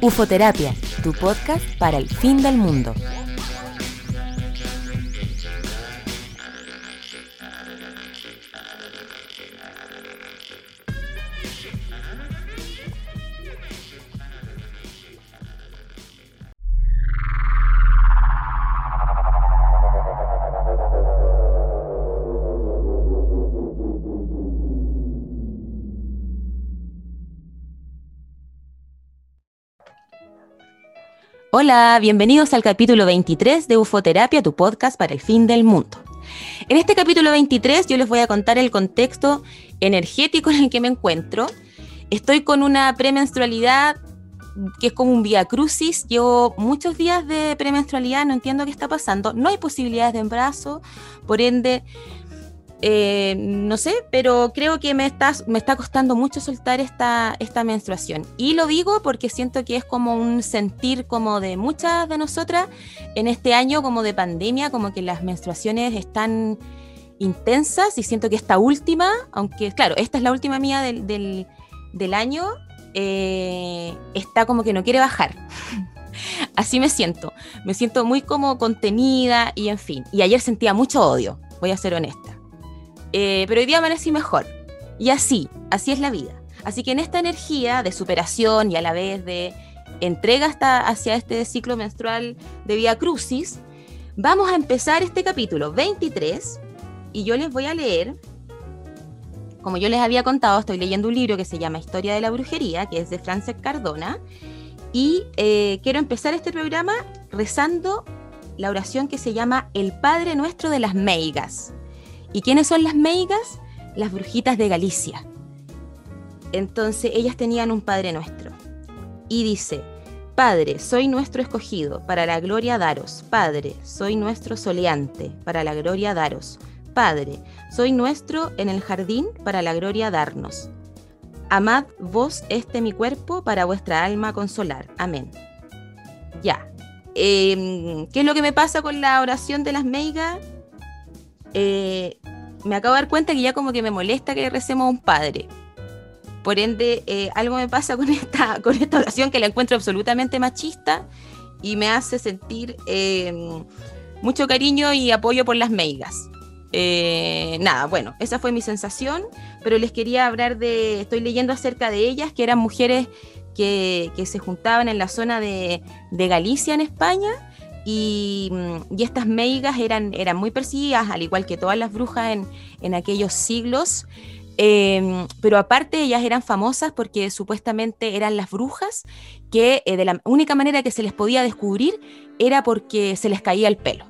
[0.00, 2.94] Ufoterapia, tu podcast para el fin del mundo.
[31.58, 35.96] Hola, bienvenidos al capítulo 23 de Ufoterapia, tu podcast para el fin del mundo.
[36.68, 39.42] En este capítulo 23 yo les voy a contar el contexto
[39.80, 41.46] energético en el que me encuentro.
[42.10, 43.96] Estoy con una premenstrualidad
[44.80, 46.06] que es como un vía crucis.
[46.08, 49.32] Llevo muchos días de premenstrualidad, no entiendo qué está pasando.
[49.32, 50.82] No hay posibilidades de embarazo,
[51.26, 51.84] por ende
[52.82, 57.64] eh, no sé, pero creo que me está, me está costando mucho soltar esta, esta
[57.64, 58.26] menstruación.
[58.36, 62.68] Y lo digo porque siento que es como un sentir como de muchas de nosotras
[63.14, 66.58] en este año como de pandemia, como que las menstruaciones están
[67.18, 72.14] intensas y siento que esta última, aunque claro, esta es la última mía del, del,
[72.14, 72.44] año,
[72.92, 75.34] eh, está como que no quiere bajar.
[76.56, 77.32] Así me siento,
[77.64, 80.04] me siento muy como contenida y en fin.
[80.12, 82.35] Y ayer sentía mucho odio, voy a ser honesta.
[83.18, 84.46] Eh, pero hoy día amanecí mejor.
[84.98, 86.38] Y así, así es la vida.
[86.64, 89.54] Así que en esta energía de superación y a la vez de
[90.00, 92.36] entrega hasta hacia este ciclo menstrual
[92.66, 93.60] de Vía Crucis,
[94.16, 96.60] vamos a empezar este capítulo 23
[97.14, 98.16] y yo les voy a leer,
[99.62, 102.30] como yo les había contado, estoy leyendo un libro que se llama Historia de la
[102.30, 104.18] Brujería, que es de Frances Cardona,
[104.92, 106.92] y eh, quiero empezar este programa
[107.30, 108.04] rezando
[108.58, 111.72] la oración que se llama El Padre Nuestro de las Meigas.
[112.36, 113.60] ¿Y quiénes son las meigas?
[113.94, 115.24] Las brujitas de Galicia.
[116.52, 118.50] Entonces ellas tenían un Padre nuestro.
[119.30, 119.82] Y dice,
[120.34, 123.24] Padre, soy nuestro escogido, para la gloria daros.
[123.30, 126.58] Padre, soy nuestro soleante, para la gloria daros.
[126.92, 127.38] Padre,
[127.74, 130.68] soy nuestro en el jardín, para la gloria darnos.
[131.48, 134.88] Amad vos este mi cuerpo, para vuestra alma consolar.
[134.98, 135.30] Amén.
[136.42, 136.70] Ya.
[137.14, 140.36] Em, ¿Qué es lo que me pasa con la oración de las meigas?
[141.58, 142.18] Eh,
[142.64, 144.98] me acabo de dar cuenta que ya como que me molesta que recemos a un
[144.98, 145.48] padre.
[146.44, 150.38] Por ende, eh, algo me pasa con esta, con esta oración que la encuentro absolutamente
[150.38, 151.08] machista
[151.62, 153.64] y me hace sentir em,
[154.20, 156.28] mucho cariño y apoyo por las meigas.
[156.72, 159.22] Eh, nada, bueno, esa fue mi sensación,
[159.64, 163.08] pero les quería hablar de, estoy leyendo acerca de ellas, que eran mujeres
[163.54, 165.80] que, se juntaban en la zona de
[166.10, 167.30] Galicia, en España,
[167.86, 168.50] y,
[168.98, 172.36] estas meigas eran, eran muy perseguidas, al igual que todas las brujas
[172.82, 174.06] en, aquellos siglos.
[174.58, 179.04] Em, pero aparte ellas eran famosas porque supuestamente eran las brujas
[179.50, 182.00] que eh, de la única manera que se les podía descubrir
[182.38, 184.06] era porque se les caía el pelo.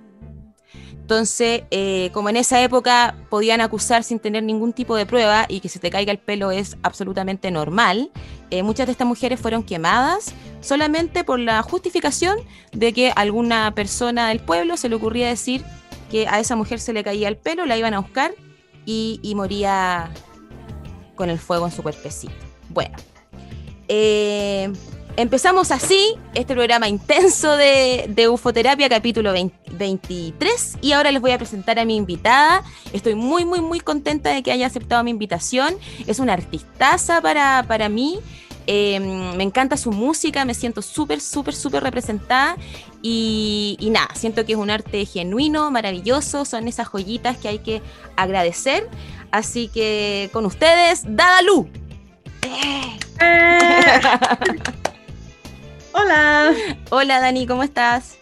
[1.06, 5.60] Entonces, eh, como en esa época podían acusar sin tener ningún tipo de prueba y
[5.60, 8.10] que se te caiga el pelo es absolutamente normal,
[8.50, 12.38] eh, muchas de estas mujeres fueron quemadas solamente por la justificación
[12.72, 15.64] de que alguna persona del pueblo se le ocurría decir
[16.10, 18.32] que a esa mujer se le caía el pelo, la iban a buscar
[18.84, 20.10] y, moría
[21.16, 22.34] con el fuego en su cuerpecito.
[22.68, 22.96] Bueno,
[23.88, 24.72] eh,
[25.18, 31.78] Empezamos así este programa intenso de, Ufoterapia, capítulo 23, y ahora les voy a presentar
[31.78, 32.62] a mi invitada.
[32.92, 35.74] Estoy muy, muy, muy contenta de que haya aceptado mi invitación.
[36.06, 38.18] Es una artistaza para, para mí.
[38.66, 42.56] Em, me encanta su música, me siento súper, súper, súper representada
[43.00, 47.60] y, y, nada, siento que es un arte genuino, maravilloso, son esas joyitas que hay
[47.60, 47.80] que
[48.16, 48.90] agradecer.
[49.30, 51.68] Así que con ustedes, Dada Lu.
[52.42, 52.98] ¡Eh!
[55.98, 56.54] Hola.
[56.90, 58.18] Hola Dani, ¿cómo estás?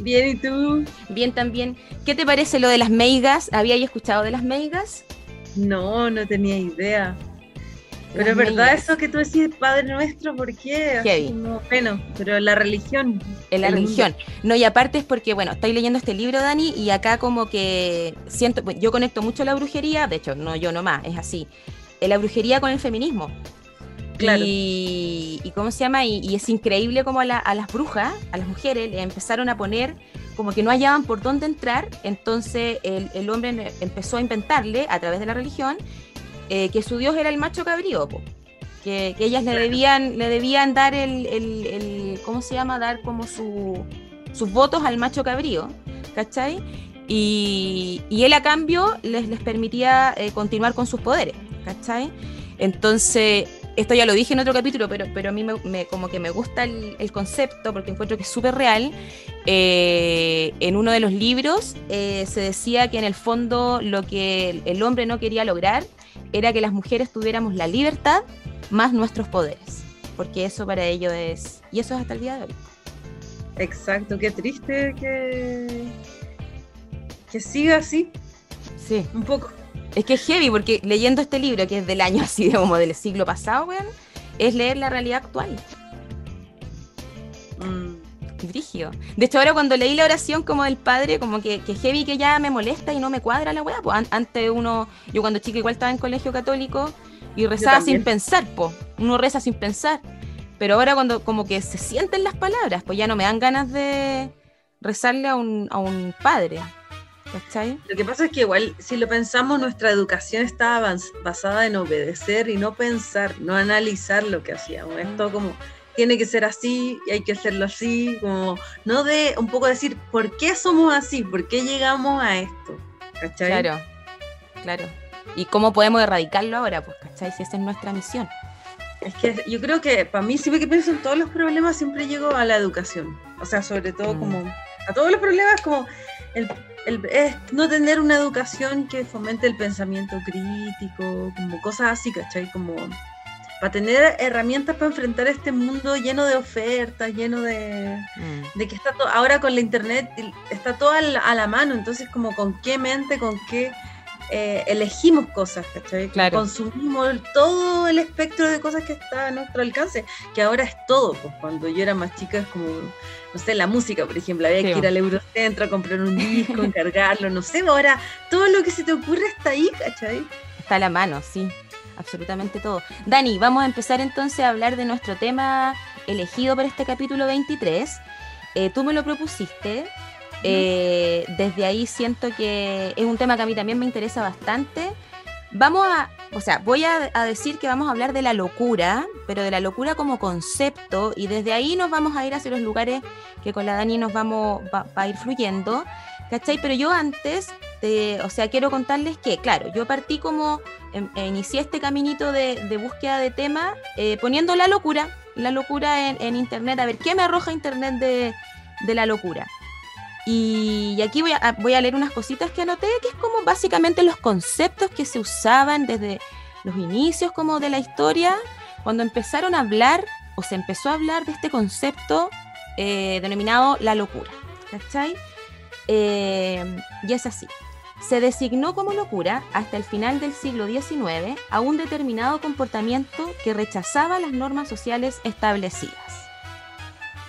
[0.00, 0.84] Bien, ¿y tú?
[1.10, 1.76] Bien también.
[2.04, 3.50] ¿Qué te parece lo de las meigas?
[3.52, 5.04] ¿Habías escuchado de las meigas?
[5.54, 7.14] No, no tenía idea.
[8.14, 11.30] Pero es verdad eso que tú decís, Padre Nuestro, ¿por qué?
[11.32, 13.22] No, bueno, pero la religión.
[13.52, 14.16] En la religión.
[14.42, 18.16] No, y aparte es porque, bueno, estoy leyendo este libro, Dani, y acá como que
[18.26, 21.46] siento, yo conecto mucho la brujería, de hecho, no yo nomás, es así.
[22.00, 23.30] La brujería con el feminismo.
[24.18, 29.02] Y, cómo se llama, y, es increíble como a, las brujas, a las mujeres, le
[29.02, 29.96] empezaron a poner
[30.36, 35.20] como que no hallaban por dónde entrar, entonces el, hombre empezó a inventarle a través
[35.20, 35.76] de la religión
[36.48, 38.08] eh, que su dios era el macho cabrío,
[38.82, 42.78] que, ellas le debían, le debían dar el, ¿cómo se llama?
[42.78, 43.84] Dar como su,
[44.32, 45.68] sus votos al macho cabrío,
[46.14, 46.62] ¿cachai?
[47.06, 51.34] Y, él a cambio les, les permitía eh, continuar con sus poderes,
[51.64, 52.10] ¿cachai?
[52.58, 56.20] Entonces, esto ya lo dije en otro capítulo, pero, pero a mí me, como que
[56.20, 58.92] me gusta el, concepto porque encuentro que es súper real.
[59.46, 64.62] Eh, en uno de los libros eh, se decía que en el fondo lo que
[64.64, 65.84] el hombre no quería lograr
[66.32, 68.22] era que las mujeres tuviéramos la libertad
[68.70, 69.82] más nuestros poderes,
[70.16, 71.62] porque eso para ellos es...
[71.70, 72.54] Y eso es hasta el día de hoy.
[73.58, 75.84] Exacto, qué triste que,
[77.30, 78.10] que siga así.
[78.76, 79.06] Sí.
[79.14, 79.50] Un poco.
[79.94, 82.76] Es que es heavy, porque leyendo este libro, que es del año así, de como
[82.76, 83.86] del siglo pasado, weón,
[84.38, 85.56] es leer la realidad actual.
[87.58, 88.04] Mm.
[89.16, 92.18] De hecho, ahora cuando leí la oración como del padre, como que, que heavy que
[92.18, 93.80] ya me molesta y no me cuadra la weá.
[93.82, 96.92] Pues antes uno, yo cuando chica igual estaba en colegio católico
[97.36, 98.74] y rezaba sin pensar, pues.
[98.98, 100.00] Uno reza sin pensar.
[100.58, 103.72] Pero ahora cuando como que se sienten las palabras, pues ya no me dan ganas
[103.72, 104.30] de
[104.80, 106.60] rezarle a un, a un padre.
[107.88, 112.48] Lo que pasa es que igual, si lo pensamos, nuestra educación estaba basada en obedecer
[112.48, 114.98] y no pensar, no analizar lo que hacíamos.
[114.98, 115.52] Esto como
[115.96, 119.96] tiene que ser así y hay que hacerlo así, como no de un poco decir
[120.10, 122.78] por qué somos así, por qué llegamos a esto.
[123.20, 123.48] ¿Cachai?
[123.48, 123.80] Claro,
[124.62, 124.84] claro.
[125.36, 126.84] ¿Y cómo podemos erradicarlo ahora?
[126.84, 127.32] Pues, ¿cachai?
[127.32, 128.28] Si esa es nuestra misión.
[129.00, 132.06] Es que yo creo que para mí, siempre que pienso en todos los problemas, siempre
[132.06, 133.18] llego a la educación.
[133.40, 134.18] O sea, sobre todo mm.
[134.18, 134.54] como
[134.88, 135.86] a todos los problemas, como
[136.34, 136.48] el
[136.86, 142.50] es no tener una educación que fomente el pensamiento crítico, como cosas así, ¿cachai?
[142.50, 142.76] Como
[143.60, 148.58] para tener herramientas para enfrentar este mundo lleno de ofertas, lleno de, mm.
[148.58, 150.10] de que está todo, ahora con la internet
[150.50, 153.72] está todo a la, mano, entonces como con qué mente, con qué
[154.30, 156.08] eh, elegimos cosas, ¿cachai?
[156.08, 156.38] Claro.
[156.38, 160.04] Consumimos todo el espectro de cosas que está a nuestro alcance,
[160.34, 163.66] que ahora es todo, pues cuando yo era más chica es como, no sé, la
[163.66, 167.60] música, por ejemplo, había que ir al Eurocentro a comprar un disco, encargarlo, no sé,
[167.60, 168.00] ahora
[168.30, 170.26] todo lo que se te ocurre está ahí, ¿cachai?
[170.58, 171.48] Está a la mano, sí,
[171.96, 172.82] absolutamente todo.
[173.06, 175.74] Dani, vamos a empezar entonces a hablar de nuestro tema
[176.06, 177.90] elegido para este capítulo 23.
[178.54, 179.84] Eh, tú me lo propusiste,
[180.44, 184.90] eh, desde ahí siento que es un tema que a mí también me interesa bastante.
[185.52, 189.42] Vamos a, o sea, voy a, decir que vamos a hablar de la locura, pero
[189.42, 193.02] de la locura como concepto, y desde ahí nos vamos a ir hacia los lugares
[193.42, 195.84] que con la Dani nos vamos, va, a ir fluyendo,
[196.28, 196.58] ¿cachai?
[196.60, 197.50] Pero yo antes,
[198.24, 200.60] o sea, quiero contarles que, claro, yo partí como,
[200.92, 206.10] em, e, inicié este caminito de, búsqueda de tema eh, poniendo la locura, la locura
[206.10, 208.34] en, internet, a ver qué me arroja internet de,
[208.86, 209.46] de la locura.
[210.26, 214.90] Y, aquí voy a, leer unas cositas que anoté, que es como básicamente los conceptos
[214.90, 216.20] que se usaban desde
[216.64, 218.34] los inicios como de la historia,
[218.82, 220.04] cuando empezaron a hablar
[220.36, 222.30] o se empezó a hablar de este concepto
[222.76, 224.30] eh, denominado la locura.
[224.70, 225.14] ¿Cachai?
[225.88, 226.64] Eh,
[227.02, 227.46] y es así.
[228.00, 233.54] Se designó como locura hasta el final del siglo XIX a un determinado comportamiento que
[233.54, 235.94] rechazaba las normas sociales establecidas.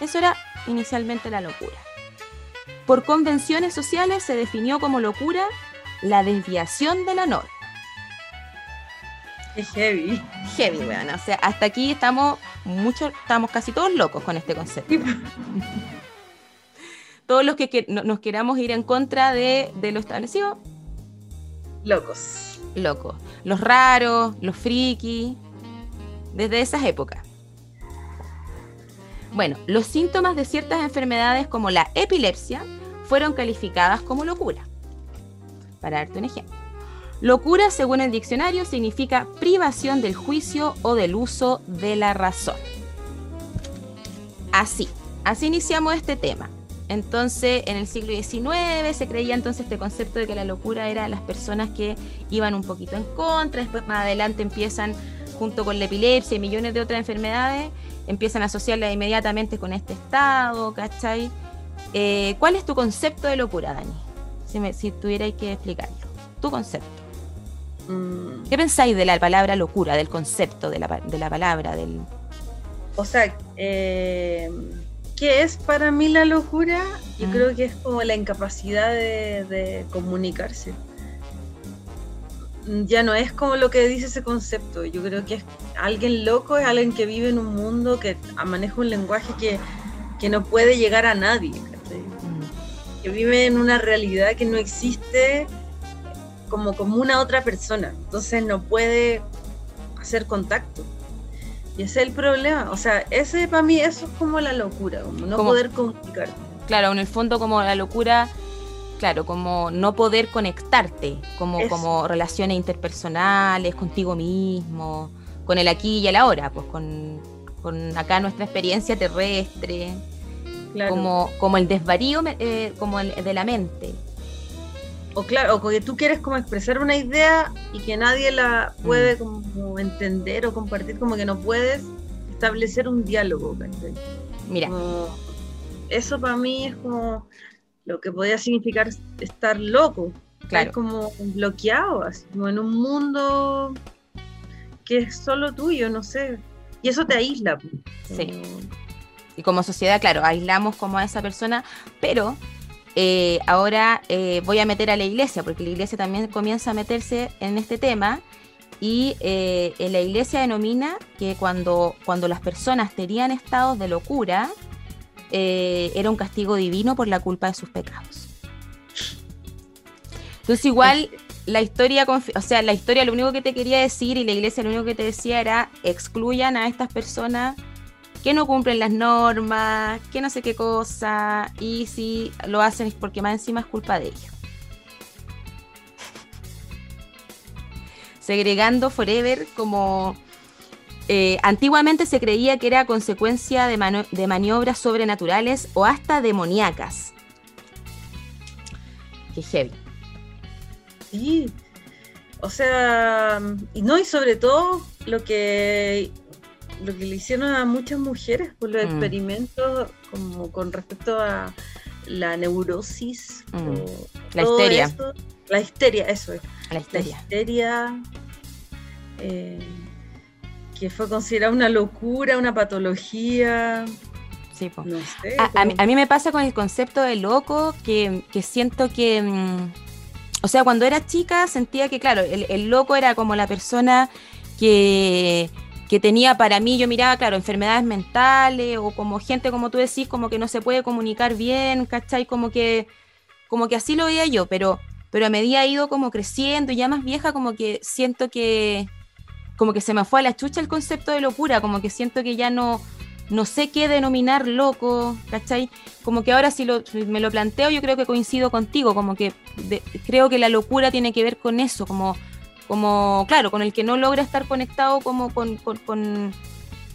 [0.02, 0.36] Eso era
[0.68, 1.85] inicialmente la locura.
[2.86, 5.46] Por convenciones sociales se definió como locura
[6.02, 7.50] la desviación de la norma.
[9.56, 10.22] Es heavy.
[10.58, 11.10] Heavy, weón.
[11.10, 14.94] O sea, hasta aquí estamos mucho, estamos casi todos locos con este concepto.
[17.26, 20.60] todos los que, nos queramos ir en contra de, lo establecido.
[21.84, 22.60] Locos.
[22.76, 23.16] Locos.
[23.44, 25.38] Los raros, los friki.
[26.34, 27.25] Desde esas épocas.
[29.36, 32.64] Bueno, los síntomas de ciertas enfermedades como la epilepsia
[33.04, 34.66] fueron calificadas como locura.
[35.82, 36.56] Para darte un ejemplo.
[37.20, 42.56] Locura, según el diccionario, significa privación del juicio o del uso de la razón.
[44.54, 44.88] Así,
[45.26, 46.50] así iniciamos este tema.
[46.88, 51.10] Entonces, en el siglo XIX se creía entonces este concepto de que la locura era
[51.10, 51.96] las personas que
[52.30, 54.94] iban un poquito en contra, después más adelante empiezan,
[55.38, 57.70] junto con la epilepsia y millones de otras enfermedades,
[58.08, 61.32] empiezan a asociarla inmediatamente con este estado, ¿cachai?
[61.94, 63.94] Eh, ¿Cuál es tu concepto de locura, Dani?
[64.46, 65.96] Si, me, si tuvierais que explicarlo.
[66.42, 66.88] Tu concepto.
[67.88, 68.48] Mm.
[68.50, 70.88] ¿Qué pensáis de la palabra locura, del concepto de la,
[71.30, 71.76] palabra?
[71.76, 72.02] del
[72.96, 74.50] O sea, eh,
[75.16, 76.82] ¿qué es para mí la locura?
[77.20, 80.74] Yo creo que es como la incapacidad de comunicarse
[82.86, 84.86] ya no es como lo que dice ese concepto.
[84.86, 85.44] Yo creo que es
[85.78, 89.60] alguien loco, es alguien que vive en un mundo que maneja un lenguaje que,
[90.30, 91.52] no puede llegar a nadie.
[91.52, 93.04] Mm.
[93.04, 95.46] Que vive en una realidad que no existe
[96.50, 97.94] como, como una otra persona.
[97.96, 99.22] Entonces no puede
[100.00, 100.84] hacer contacto.
[101.78, 102.72] Y ese es el problema.
[102.72, 106.30] O sea, ese para mí eso es como la locura, como no poder comunicar.
[106.68, 108.30] Claro, en el fondo como la locura,
[109.00, 115.12] claro, como no poder conectarte, como, como relaciones interpersonales, contigo mismo,
[115.46, 117.20] con el aquí y el ahora, pues con,
[117.62, 119.94] con acá nuestra experiencia terrestre,
[120.90, 123.94] como, como el desvarío eh, como el de la mente.
[125.14, 129.16] O claro, o que tú quieres como expresar una idea y que nadie la puede
[129.16, 129.18] mm.
[129.18, 131.84] como entender o compartir, como que no puedes
[132.32, 133.56] establecer un diálogo.
[134.50, 134.70] Mira.
[135.90, 137.26] eso para mí es como
[137.86, 138.90] lo que podría significar
[139.20, 140.12] estar loco.
[140.48, 140.72] Claro.
[140.74, 143.74] como bloqueado, así como en un mundo
[144.86, 146.38] que es solo tuyo, no sé.
[146.84, 147.58] Y eso te aísla.
[148.04, 148.44] Sí.
[149.36, 151.64] Y como sociedad, claro, aislamos como a esa persona,
[152.00, 152.38] pero
[152.96, 156.74] eh, ahora eh, voy a meter a la iglesia, porque la iglesia también comienza a
[156.74, 158.22] meterse en este tema.
[158.80, 164.50] Y eh, la iglesia denomina que cuando, cuando las personas tenían estados de locura,
[165.36, 168.28] era un castigo divino por la culpa de sus pecados.
[170.42, 171.10] Entonces igual
[171.46, 174.64] la historia, o sea, la historia lo único que te quería decir y la iglesia
[174.64, 177.56] lo único que te decía era excluyan a estas personas
[178.24, 182.96] que no cumplen las normas, que no sé qué cosa, y si lo hacen es
[182.96, 184.22] porque más encima es culpa de ellos.
[188.20, 190.16] Segregando Forever como...
[191.08, 197.14] Eh, antiguamente se creía que era consecuencia de, de maniobras sobrenaturales o hasta demoníacas.
[199.36, 199.72] Qué heavy.
[201.12, 201.52] Sí,
[202.42, 203.42] o sea,
[203.74, 206.12] y no, y sobre todo lo que
[206.84, 208.88] lo que le hicieron a muchas mujeres por los mm.
[208.88, 211.54] experimentos como con respecto a
[212.06, 214.36] la neurosis, mm.
[214.36, 214.96] la histeria.
[215.48, 216.42] la histeria, eso es.
[216.70, 217.16] La histeria.
[217.16, 218.04] La histeria
[219.20, 219.60] eh,
[220.78, 223.86] que fue considerada una locura, una patología.
[224.54, 224.72] Sí,
[225.56, 229.72] a, mí, me pasa con el concepto de loco que, siento que, mm,
[230.44, 234.10] o sea, cuando era chica sentía que, claro, el loco era como la persona
[234.58, 235.50] que
[235.88, 240.08] que tenía para mí, yo miraba, claro, enfermedades mentales o como gente, como tú decís,
[240.08, 242.26] como que no se puede comunicar bien, ¿cachai?
[242.26, 242.88] Como que,
[243.48, 244.80] como que así lo veía yo, pero,
[245.12, 248.88] pero a medida he ido como creciendo y ya más vieja, como que siento que,
[249.58, 252.24] como que se me fue a la chucha el concepto de locura, como que siento
[252.24, 252.82] que ya no,
[253.30, 255.70] no sé qué denominar loco, ¿cachai?
[256.04, 259.34] Como que ahora si, lo, me lo planteo, yo creo que coincido contigo, como que
[260.06, 262.16] creo que la locura tiene que ver con eso, como
[262.68, 266.34] como, claro, con el que no logra estar conectado como con, con,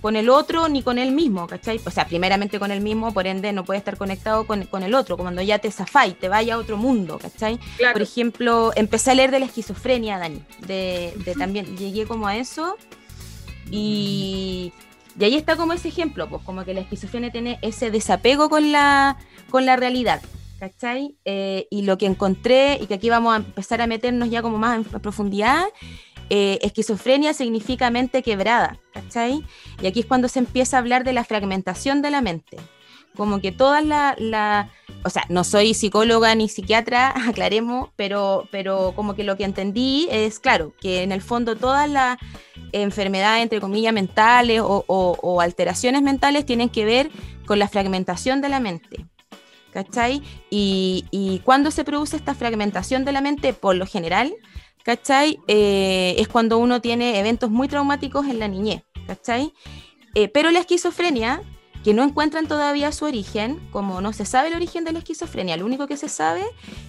[0.08, 1.80] el otro ni con él mismo, ¿cachai?
[1.84, 5.16] O sea, primeramente con él mismo, por ende no puede estar conectado con, el otro,
[5.16, 7.58] cuando ya te zafáis, te vaya a otro mundo, ¿cachai?
[7.92, 12.76] Por ejemplo, empecé a leer de la esquizofrenia, Dani, de, también llegué como a eso
[13.70, 14.72] y...
[15.18, 18.72] Y ahí está como ese ejemplo, pues como que la esquizofrenia tiene ese desapego con
[18.72, 19.18] la,
[19.50, 20.22] con la realidad.
[20.60, 21.16] ¿cachai?
[21.24, 24.58] Eh, y lo que encontré, y que aquí vamos a empezar a meternos ya como
[24.58, 25.64] más en profundidad,
[26.30, 29.44] eh, esquizofrenia significa mente quebrada, ¿cachai?
[29.82, 32.56] Y aquí es cuando se empieza a hablar de la fragmentación de la mente.
[33.16, 34.70] Como que todas la, la
[35.04, 40.06] o sea, no soy psicóloga ni psiquiatra, aclaremos, pero, pero como que lo que entendí
[40.10, 42.16] es, claro, que en el fondo todas las
[42.72, 47.10] enfermedades, entre comillas, mentales o, o alteraciones mentales tienen que ver
[47.44, 49.04] con la fragmentación de la mente.
[49.72, 50.22] ¿cachai?
[50.50, 54.32] Y, y cuando se produce esta fragmentación de la mente, por lo general,
[54.84, 55.38] ¿cachai?
[55.46, 59.52] Eh, es cuando uno tiene eventos muy traumáticos en la niñez, ¿cachai?
[60.14, 61.42] Eh, pero la esquizofrenia,
[61.84, 65.56] que no encuentran todavía su origen, como no se sabe el origen de la esquizofrenia,
[65.56, 66.44] lo único que se sabe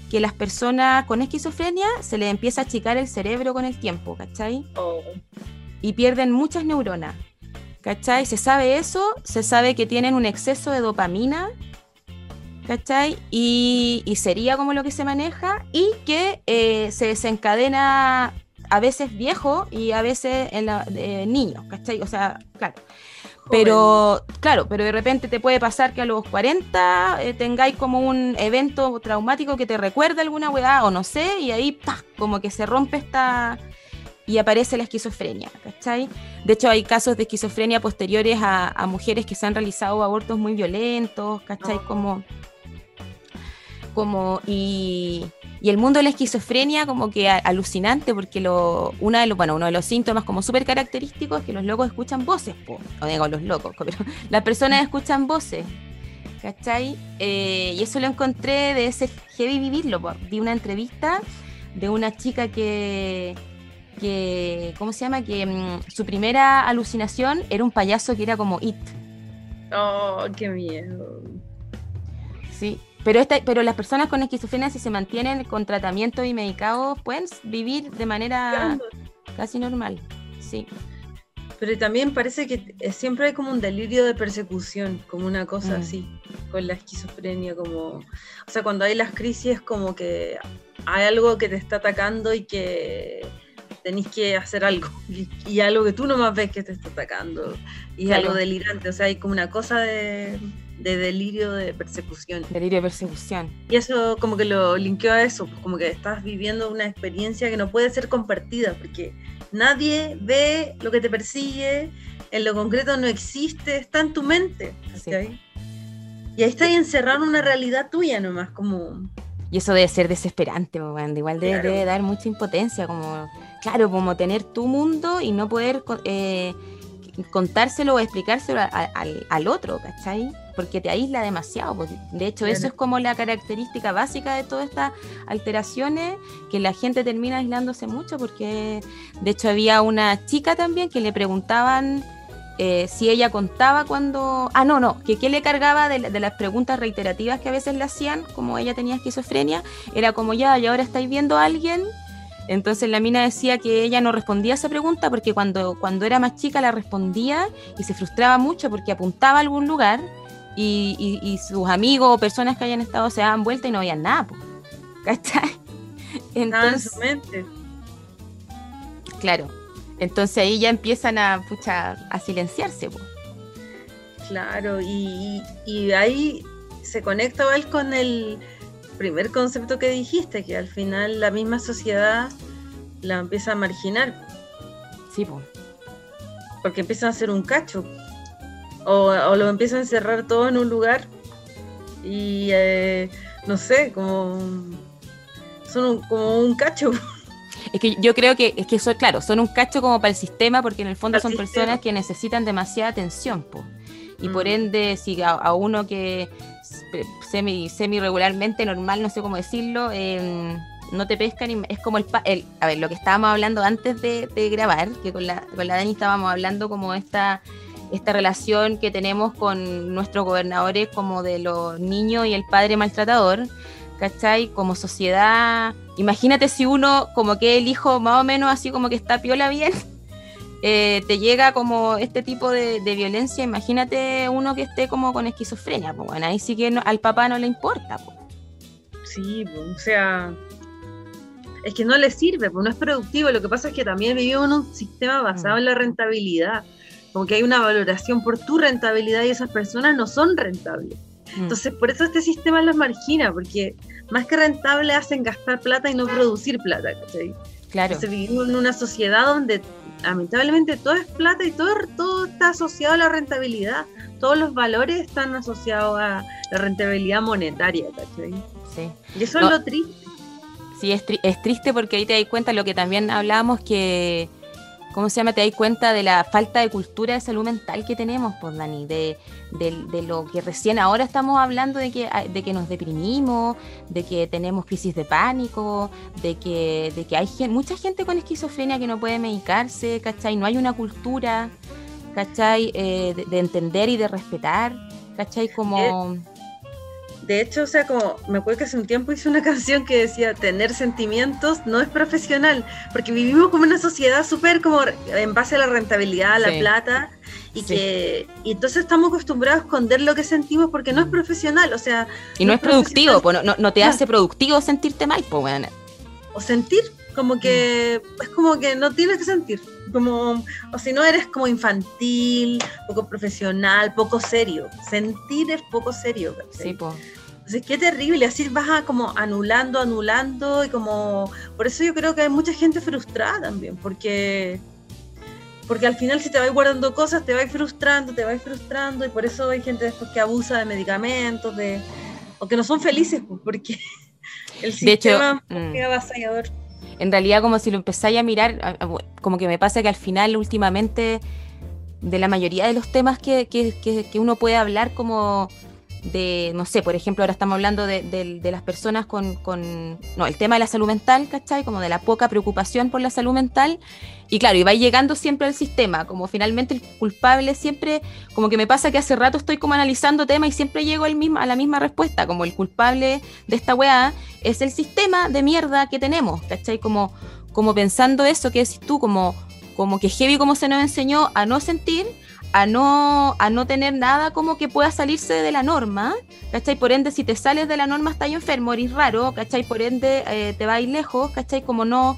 [0.10, 4.16] que las personas con esquizofrenia se les empieza a achicar el cerebro con el tiempo,
[4.16, 4.66] ¿cachai?
[4.76, 5.02] Oh.
[5.82, 7.16] Y pierden muchas neuronas,
[7.82, 8.26] ¿cachai?
[8.26, 11.50] Se sabe eso, se sabe que tienen un exceso de dopamina
[12.72, 13.18] ¿cachai?
[13.32, 18.34] Y, sería como lo que se maneja y que eh, se desencadena
[18.70, 22.00] a veces viejo y a veces en la, niño, ¿cachai?
[22.02, 22.76] O sea, claro.
[23.50, 28.00] Pero, claro, pero de repente te puede pasar que a los 40 eh, tengáis como
[28.00, 32.02] un evento traumático que te recuerda alguna weá o no sé, y ahí, ¡pah!
[32.18, 33.58] como que se rompe esta,
[34.26, 36.08] y aparece la esquizofrenia, ¿cachai?
[36.46, 40.54] De hecho, hay casos de esquizofrenia posteriores a, mujeres que se han realizado abortos muy
[40.54, 41.80] violentos, ¿cachai?
[41.80, 42.24] Como
[43.94, 45.26] como y,
[45.62, 49.68] el mundo de la esquizofrenia como que alucinante porque lo, una de los, bueno, uno
[49.68, 53.42] de los síntomas como súper característicos es que los locos escuchan voces, o digo los
[53.44, 53.98] locos, pero
[54.30, 55.66] las personas escuchan voces,
[56.42, 56.98] ¿cachai?
[57.20, 59.08] Eh, y eso lo encontré de ese
[59.38, 61.22] heavy vivirlo, vi una entrevista
[61.76, 63.36] de una chica que,
[64.00, 65.22] que ¿cómo se llama?
[65.22, 68.76] Que mm, su primera alucinación era un payaso que era como It.
[69.74, 71.22] Oh, qué miedo.
[72.52, 77.02] Sí, pero, esta, pero las personas con esquizofrenia, si se mantienen con tratamiento y medicados,
[77.02, 78.78] pueden vivir de manera
[79.36, 80.00] casi normal.
[80.40, 80.68] Sí.
[81.62, 85.82] Pero también parece que siempre hay como un delirio de persecución, como una cosa mm.
[85.82, 86.10] así,
[86.50, 88.04] con la esquizofrenia, como, o
[88.48, 90.40] sea, cuando hay las crisis como que
[90.88, 93.22] hay algo que te está atacando y que
[93.84, 94.90] tenés que hacer algo,
[95.48, 97.56] y, algo que tú nomás ves que te está atacando,
[97.96, 100.40] y es algo delirante, o sea, hay como una cosa de,
[100.82, 102.44] de delirio de persecución.
[102.50, 103.50] Delirio de persecución.
[103.70, 107.50] Y eso como que lo linkeó a eso, pues como que estás viviendo una experiencia
[107.50, 109.14] que no puede ser compartida, porque
[109.52, 111.92] nadie ve lo que te persigue,
[112.32, 114.74] en lo concreto no existe, está en tu mente.
[116.38, 119.10] Y ahí está encerrado en una realidad tuya nomás, como...
[119.52, 123.30] Y eso debe ser desesperante, igual debe, dar mucha impotencia, como,
[123.62, 126.54] claro, como tener tu mundo y no poder eh,
[127.32, 130.32] contárselo o explicárselo al, al otro, ¿cachai?
[130.56, 131.88] Porque te aísla demasiado.
[132.12, 134.92] De hecho, eso es como la característica básica de todas estas
[135.28, 136.16] alteraciones,
[136.50, 138.82] que la gente termina aislándose mucho, porque
[139.22, 142.04] de hecho había una chica también que le preguntaban
[142.58, 144.52] eh, si ella contaba cuando...
[144.54, 147.84] Ah, no, no, que qué le cargaba de, las preguntas reiterativas que a veces le
[147.84, 149.64] hacían, como ella tenía esquizofrenia,
[149.96, 151.82] era como ya, y ahora estáis viendo a alguien.
[152.48, 156.20] Entonces la mina decía que ella no respondía a esa pregunta porque cuando, cuando era
[156.20, 157.48] más chica la respondía
[157.80, 160.00] y se frustraba mucho porque apuntaba a algún lugar
[160.56, 164.28] y, sus amigos o personas que hayan estado se daban vuelta y no habían nada,
[165.06, 165.56] ¿cachai?
[166.36, 167.46] Entonces, mente.
[169.20, 169.48] Claro.
[170.00, 172.90] Entonces ahí ya empiezan a, pucha, a silenciarse.
[174.28, 176.44] Claro, y, ahí
[176.82, 178.40] se conecta igual con el
[178.98, 182.30] primer concepto que dijiste, que al final la misma sociedad
[183.04, 184.28] la empieza a marginar.
[185.16, 185.46] Sí, pues.
[186.64, 187.84] Porque empiezan a ser un cacho.
[188.86, 191.06] O, lo empieza a encerrar todo en un lugar
[192.04, 193.10] y eh,
[193.46, 194.40] no sé, como
[195.72, 196.92] son como un cacho.
[197.74, 200.16] Es que yo creo que, es que son, claro, son un cacho como para el
[200.16, 203.46] sistema, porque en el fondo son personas que necesitan demasiada atención,
[204.20, 204.50] y por mm.
[204.50, 206.28] ende, si a, uno que
[207.32, 210.58] semi, semi regularmente, normal, no sé cómo decirlo, em,
[210.92, 214.28] no te pescan, es como el, el, a ver, lo que estábamos hablando antes de,
[214.28, 217.42] de grabar, que con la, con la Dani estábamos hablando como esta
[217.92, 223.48] esta relación que tenemos con nuestros gobernadores como de los niños y el padre maltratador,
[224.00, 224.48] ¿cachai?
[224.48, 228.96] Como sociedad, imagínate si uno como que el hijo más o menos así como que
[228.96, 229.74] está piola bien,
[230.64, 235.94] eh, te llega como este tipo de, violencia, imagínate uno que esté como con esquizofrenia,
[235.94, 237.98] pues bueno, ahí sí que al papá no le importa.
[237.98, 238.18] Pues.
[239.04, 240.34] Sí, o sea,
[241.66, 244.16] es que no le sirve, pues no es productivo, lo que pasa es que también
[244.16, 245.60] vivimos en un sistema basado mm.
[245.60, 246.64] en la rentabilidad
[247.14, 250.98] como que hay una valoración por tu rentabilidad y esas personas no son rentables.
[251.36, 251.44] Mm.
[251.44, 253.76] Entonces, por eso este sistema los margina, porque
[254.10, 257.34] más que rentable hacen gastar plata y no producir plata, ¿cachai?
[257.70, 257.94] Claro.
[257.94, 259.62] Entonces, vivimos en una sociedad donde
[260.04, 263.86] lamentablemente todo es plata y todo, todo está asociado a la rentabilidad.
[264.20, 268.34] Todos los valores están asociados a la rentabilidad monetaria, ¿cachai?
[268.76, 268.90] Sí.
[269.18, 269.94] Y eso es lo triste.
[270.80, 274.30] Sí, es, es triste porque ahí te das cuenta lo que también hablábamos que
[274.94, 275.34] ¿cómo se llama?
[275.34, 278.86] Te das cuenta de la falta de cultura de salud mental que tenemos, pues, Dani,
[278.86, 279.18] de,
[280.08, 283.58] lo que recién ahora estamos hablando de que, de nos deprimimos,
[283.90, 285.90] de que tenemos crisis de pánico,
[286.22, 290.36] de que, de que hay mucha gente con esquizofrenia que no puede medicarse, ¿cachai?
[290.36, 291.50] No hay una cultura,
[292.16, 292.72] ¿cachai?
[292.74, 294.74] Eh, de, de, entender y de respetar,
[295.18, 295.50] ¿cachai?
[295.50, 296.18] Como...
[297.32, 300.00] De hecho, o sea, como me acuerdo que hace un tiempo hice una canción que
[300.00, 305.56] decía, tener sentimientos no es profesional, porque vivimos como una sociedad súper como en base
[305.56, 307.10] a la rentabilidad, a la plata,
[307.54, 311.72] y que y entonces estamos acostumbrados a esconder lo que sentimos porque no es profesional,
[311.72, 312.06] o sea...
[312.38, 315.70] Y no, es productivo, pues, no, no, te hace productivo sentirte mal, pues, bueno.
[316.34, 316.84] O sentir,
[317.16, 319.62] como que es como que no tienes que sentir
[319.94, 324.68] como o si no eres como infantil poco profesional poco serio.
[324.90, 326.94] Sentir es poco serio sí pues
[327.52, 331.30] entonces, qué terrible, así vas a como anulando, anulando y como...
[331.58, 334.60] Por eso yo creo que hay mucha gente frustrada también, porque
[335.68, 339.10] porque al final si te vas guardando cosas, te vas frustrando, te vas frustrando y
[339.10, 341.82] por eso hay gente después que abusa de medicamentos, de
[342.40, 343.80] o que no son felices, pues, porque
[344.62, 345.86] el sistema de hecho, es mm.
[345.86, 346.50] avasallador.
[347.00, 348.78] En realidad como si lo empezáis a mirar,
[349.22, 351.20] como que me pasa que al final últimamente
[352.02, 355.50] de la mayoría de los temas que, que, que uno puede hablar como
[356.04, 360.26] de, no sé, por ejemplo, ahora estamos hablando de, de, las personas con, con, no,
[360.26, 361.64] el tema de la salud mental, ¿cachai?
[361.64, 363.80] Como de la poca preocupación por la salud mental.
[364.30, 368.02] Y claro, y va llegando siempre al sistema, como finalmente el culpable siempre,
[368.34, 371.16] como que me pasa que hace rato estoy como analizando temas y siempre llego al
[371.16, 375.44] mismo, a la misma respuesta, como el culpable de esta weá es el sistema de
[375.44, 376.80] mierda que tenemos, ¿cachai?
[376.80, 377.14] Como,
[377.52, 379.36] como pensando eso que decís tú, como,
[379.76, 382.08] como que heavy como se nos enseñó a no sentir,
[382.54, 386.16] a no, a no tener nada como que pueda salirse de la norma,
[386.52, 386.76] ¿cachai?
[386.76, 389.64] Por ende, si te sales de la norma estás enfermo, eres raro, ¿cachai?
[389.64, 391.64] Por ende, eh, te vas lejos, ¿cachai?
[391.64, 392.18] Como no...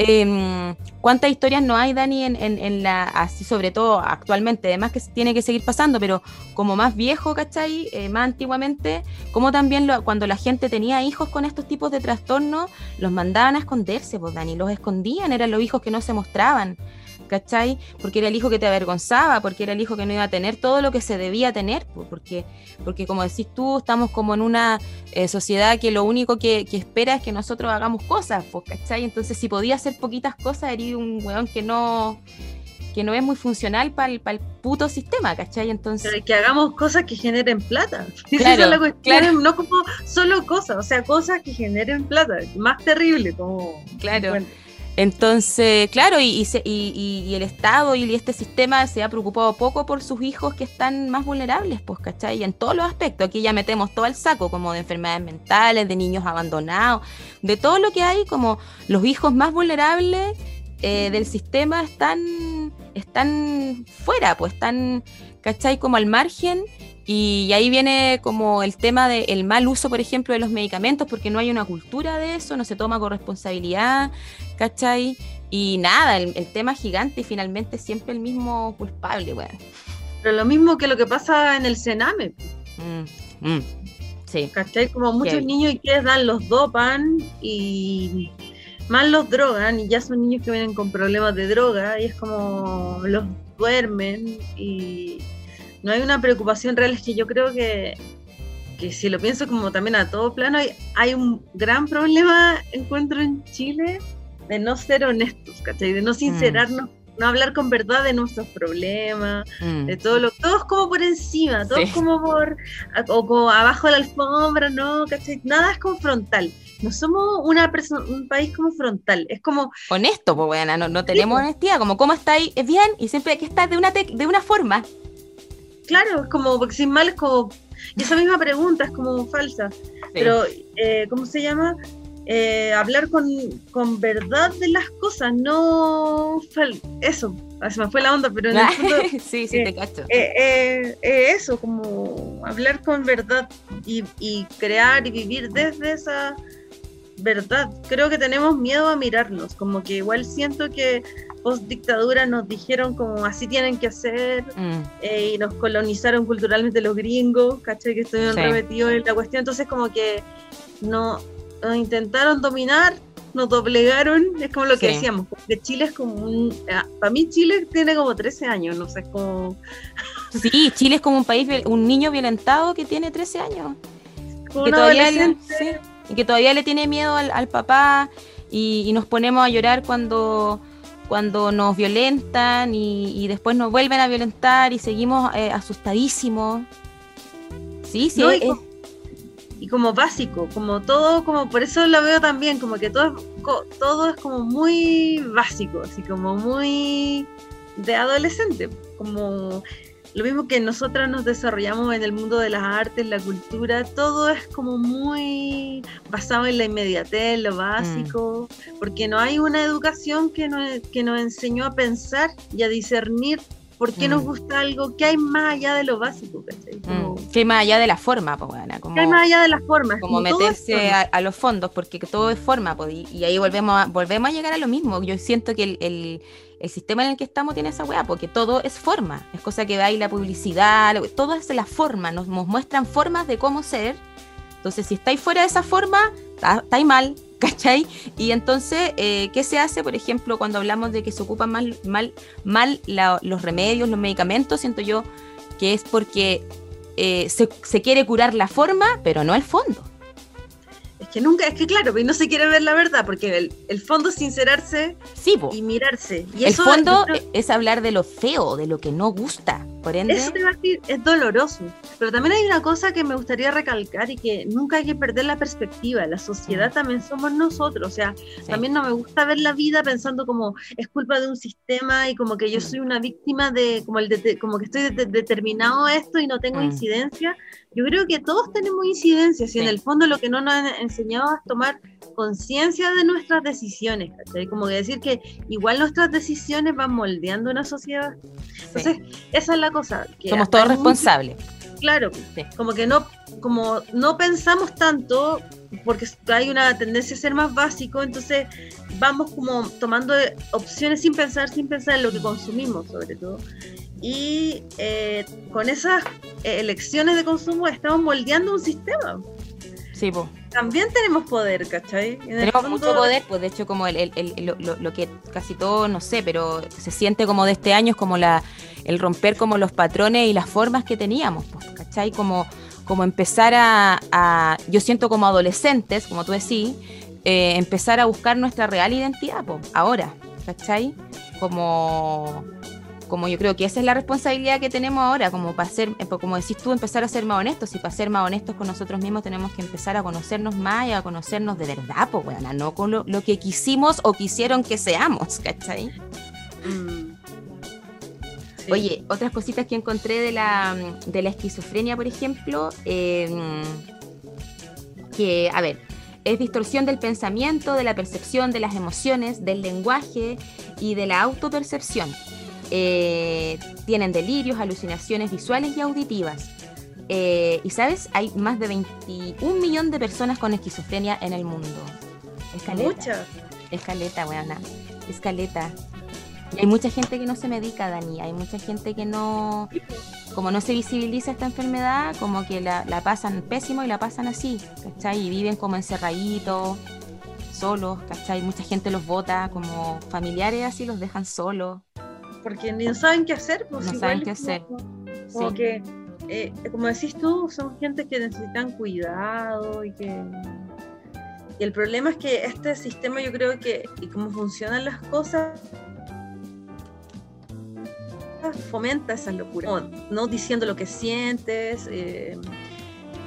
[0.00, 4.68] Eh, ¿Cuántas historias no hay, Dani, en, en, la, así sobre todo actualmente?
[4.68, 6.22] Además que tiene que seguir pasando, pero
[6.54, 7.88] como más viejo, ¿cachai?
[7.92, 9.02] Eh, más antiguamente,
[9.32, 13.56] como también lo, cuando la gente tenía hijos con estos tipos de trastornos, los mandaban
[13.56, 16.76] a esconderse, pues, Dani, los escondían, eran los hijos que no se mostraban.
[17.28, 17.78] ¿Cachai?
[18.00, 20.28] Porque era el hijo que te avergonzaba, porque era el hijo que no iba a
[20.28, 22.44] tener todo lo que se debía tener, porque,
[22.84, 24.80] porque como decís tú, estamos como en una
[25.12, 29.04] eh, sociedad que lo único que, espera es que nosotros hagamos cosas, pues, ¿cachai?
[29.04, 32.18] Entonces, si podía hacer poquitas cosas, eres un weón que no
[32.94, 35.70] que no es muy funcional para el, el, puto sistema, ¿cachai?
[35.70, 36.10] Entonces...
[36.24, 38.04] que hagamos cosas que generen plata.
[38.28, 39.32] Claro, claro.
[39.34, 42.38] No como solo cosas, o sea, cosas que generen plata.
[42.56, 43.84] Más terrible, como...
[44.00, 44.34] Claro.
[44.98, 50.20] Entonces, claro, y, y, el Estado y este sistema se ha preocupado poco por sus
[50.22, 52.42] hijos que están más vulnerables, pues, ¿cachai?
[52.42, 53.28] En todos los aspectos.
[53.28, 57.06] Aquí ya metemos todo el saco, como de enfermedades mentales, de niños abandonados,
[57.42, 58.58] de todo lo que hay, como
[58.88, 60.36] los hijos más vulnerables
[60.82, 65.04] eh, del sistema están, están fuera, pues están,
[65.42, 65.78] ¿cachai?
[65.78, 66.64] Como al margen
[67.10, 71.30] y ahí viene como el tema del mal uso, por ejemplo, de los medicamentos, porque
[71.30, 74.10] no hay una cultura de eso, no se toma con responsabilidad,
[74.58, 75.16] ¿cachai?
[75.50, 79.56] Y nada, el, tema gigante y finalmente siempre el mismo culpable, bueno.
[80.22, 82.34] Pero lo mismo que lo que pasa en el Sename.
[82.76, 83.62] Mm, mm,
[84.26, 84.50] sí.
[84.52, 84.88] ¿Cachai?
[84.88, 88.30] Como muchos niños y que dan los dopan y
[88.88, 92.14] mal los drogan y ya son niños que vienen con problemas de droga y es
[92.14, 93.24] como los
[93.56, 95.18] duermen y
[95.82, 97.96] no hay una preocupación real, es que yo creo que,
[98.78, 103.20] que si lo pienso como también a todo plano, hay, hay un gran problema, encuentro
[103.20, 104.00] en Chile,
[104.48, 105.92] de no ser honestos, ¿cachai?
[105.92, 109.86] De no sincerarnos, no hablar con verdad de nuestros problemas, mm.
[109.86, 112.56] de todo lo, todos como por encima, todos como por,
[113.08, 115.04] o como abajo de la alfombra, ¿no?
[115.06, 115.40] ¿cachai?
[115.44, 116.52] Nada es como frontal.
[116.80, 117.70] No somos una
[118.08, 119.72] un país como frontal, es como...
[119.90, 123.38] Honesto, pues bueno, no, no tenemos honestidad, como cómo estáis, es bien, y siempre hay
[123.38, 124.84] que estar de una, de una forma.
[125.88, 127.50] Claro, es como, porque sin mal es como,
[127.96, 129.70] y esa misma pregunta es como falsa,
[130.12, 130.44] pero,
[130.76, 131.74] eh, ¿cómo se llama?
[132.30, 133.26] Eh, hablar con,
[133.70, 136.38] con, verdad de las cosas, no
[137.00, 140.04] eso, ah, se me fue la onda, pero en el fondo, sí, sí, te cacho.
[140.10, 143.48] Eh, eso, como hablar con verdad
[143.86, 146.36] y, y, crear y vivir desde esa
[147.22, 147.70] verdad.
[147.88, 151.02] Creo que tenemos miedo a mirarnos, como que igual siento que
[151.42, 154.82] post dictadura nos dijeron como así tienen que hacer mm.
[155.02, 157.94] eh, y nos colonizaron culturalmente los gringos, ¿cachai?
[157.94, 160.22] Que estuvieron remetidos en la cuestión, entonces como que
[160.80, 161.20] no,
[161.62, 162.94] nos intentaron dominar,
[163.34, 167.28] nos doblegaron, es como lo que decíamos, porque Chile es como un, ah, para mí
[167.28, 169.56] Chile tiene como 13 años, no sé, es como...
[170.30, 173.76] Sí, Chile es como un país, un niño violentado que tiene 13 años.
[174.64, 175.36] que todavía le,
[176.08, 178.10] y que todavía le tiene miedo al, papá
[178.50, 180.60] y, nos ponemos a llorar cuando
[181.08, 186.62] cuando nos violentan y, después nos vuelven a violentar y seguimos eh, asustadísimos.
[187.82, 188.22] Sí, sí.
[189.60, 193.16] Y, como básico, como todo, como por eso lo veo también, como que todo,
[193.78, 197.26] todo es como muy básico, así como muy
[197.76, 199.62] de adolescente, como
[200.14, 204.30] lo mismo que nosotras nos desarrollamos en el mundo de las artes, la cultura, todo
[204.30, 208.78] es como muy basado en la inmediatez, lo básico, mm.
[208.78, 213.40] porque no hay una educación que nos, que nos enseñó a pensar y a discernir
[213.78, 214.26] por qué nos mm.
[214.26, 216.44] gusta algo, qué hay más allá de lo básico,
[216.86, 217.30] mm.
[217.32, 219.62] ¿Qué hay más allá de la forma, pues, como, ¿Qué hay más allá de las
[219.64, 220.00] formas?
[220.00, 224.30] Como meterse a, los fondos, porque todo es forma, pues, y, ahí volvemos a, volvemos
[224.30, 225.02] a llegar a lo mismo.
[225.02, 226.22] Yo siento que el
[226.60, 229.66] el sistema en el que estamos tiene esa weá, porque todo es forma, es cosa
[229.66, 233.96] que va la publicidad, todo es la forma, nos, muestran formas de cómo ser.
[234.56, 237.86] Entonces, si estáis fuera de esa forma, estáis mal, ¿cachai?
[238.16, 241.76] Y entonces, eh, ¿qué se hace, por ejemplo, cuando hablamos de que se ocupan mal,
[241.84, 242.12] mal,
[242.44, 242.80] mal
[243.22, 244.60] los remedios, los medicamentos?
[244.60, 245.04] Siento yo
[245.58, 246.42] que es porque
[246.96, 249.82] eh, se, se quiere curar la forma, pero no el fondo.
[251.08, 254.10] Es que nunca, es que claro, no se quiere ver la verdad, porque el, fondo
[254.10, 254.94] es sincerarse
[255.52, 256.26] y mirarse.
[256.36, 259.66] Y el fondo es hablar de lo feo, de lo que no gusta.
[259.82, 261.60] Por ende, Eso te iba a decir, es doloroso.
[261.98, 265.24] Pero también hay una cosa que me gustaría recalcar y que nunca hay que perder
[265.24, 266.06] la perspectiva.
[266.06, 266.74] La sociedad Mm.
[266.74, 267.88] también somos nosotros.
[267.88, 271.28] O sea, sí, también no me gusta ver la vida pensando como es culpa de
[271.28, 272.62] un sistema y como que yo Mm.
[272.62, 276.18] soy una víctima de, como, el de- como que estoy de- de- determinado a esto
[276.18, 276.64] y no tengo Mm.
[276.64, 277.34] incidencia.
[277.74, 280.66] Yo creo que todos tenemos incidencias y en el fondo lo que no nos han
[280.80, 281.80] enseñado es tomar
[282.14, 284.46] conciencia de nuestras decisiones, ¿cachai?
[284.46, 288.14] Como que decir que igual nuestras decisiones van moldeando una sociedad.
[288.66, 288.98] Entonces,
[289.32, 290.06] esa es la cosa.
[290.18, 291.36] que somos todos responsables.
[291.80, 292.10] Claro,
[292.56, 293.06] como que no,
[293.40, 295.40] como no pensamos tanto,
[295.84, 298.46] porque hay una tendencia a ser más básico, entonces
[298.98, 300.14] vamos como tomando
[300.52, 303.38] opciones sin pensar, sin pensar en lo que consumimos sobre todo.
[304.00, 306.04] Y eh, con esas
[306.44, 309.20] elecciones de consumo estamos moldeando un sistema.
[309.98, 310.28] Sí, po.
[310.50, 312.16] También tenemos poder, ¿cachai?
[312.18, 315.08] Tenemos fondo- mucho poder, pues de hecho como el, el- el- lo, lo- lo que
[315.32, 318.42] casi todo, no sé, pero se siente como de este año es como la,
[318.84, 322.12] el romper como los patrones y las formas que teníamos, pues, ¿cachai?
[322.12, 322.46] Como,
[322.84, 326.74] como empezar a, a- yo siento como adolescentes, como tú decís,
[327.24, 330.14] eh, empezar a buscar nuestra real identidad, pues, ahora,
[330.46, 330.94] ¿cachai?
[331.40, 332.44] Como,
[333.08, 336.06] como yo creo que esa es la responsabilidad que tenemos ahora, como para ser, eh,
[336.06, 339.00] como decís tú, empezar a ser más honestos, y para ser más honestos con nosotros
[339.00, 342.74] mismos tenemos que empezar a conocernos más y a conocernos de verdad, pues bueno, no
[342.74, 345.86] con lo, lo que quisimos o quisieron que seamos, ¿cachai?
[346.64, 347.16] Mm.
[348.64, 348.72] Sí.
[348.72, 353.62] Oye, otras cositas que encontré de la, de la esquizofrenia, por ejemplo, eh,
[355.16, 355.80] que, a ver,
[356.24, 360.36] es distorsión del pensamiento, de la percepción, de las emociones, del lenguaje
[360.80, 362.14] y de la autopercepción.
[362.70, 366.50] Eh, tienen delirios, alucinaciones visuales y auditivas.
[367.08, 371.68] Eh, y sabes, hay más de 21 millón de personas con esquizofrenia en el mundo.
[372.54, 372.88] Escaleta.
[372.88, 373.26] Muchas.
[373.70, 374.58] Escaleta, weona.
[375.08, 375.70] Escaleta.
[376.56, 378.20] Y hay mucha gente que no se medica, Dani.
[378.20, 379.68] Hay mucha gente que no,
[380.34, 384.28] como no se visibiliza esta enfermedad, como que la, la pasan pésimo y la pasan
[384.28, 385.26] así, ¿cachai?
[385.26, 386.78] Y viven como encerraditos,
[387.52, 388.42] solos, ¿cachai?
[388.42, 391.80] Mucha gente los vota como familiares así, los dejan solos.
[392.48, 393.66] Porque no saben qué hacer.
[393.70, 394.62] Pues No igual saben qué hacer.
[394.62, 394.98] como-
[395.32, 395.54] Como Sí.
[395.56, 395.82] que,
[396.28, 400.22] eh, como decís tú, son gente que necesitan cuidado y que...
[401.60, 405.60] Y el problema es que este sistema yo creo que, y cómo funcionan las cosas,
[408.70, 409.68] fomenta esa locura.
[409.68, 409.80] Como
[410.10, 412.38] no diciendo lo que sientes, eh,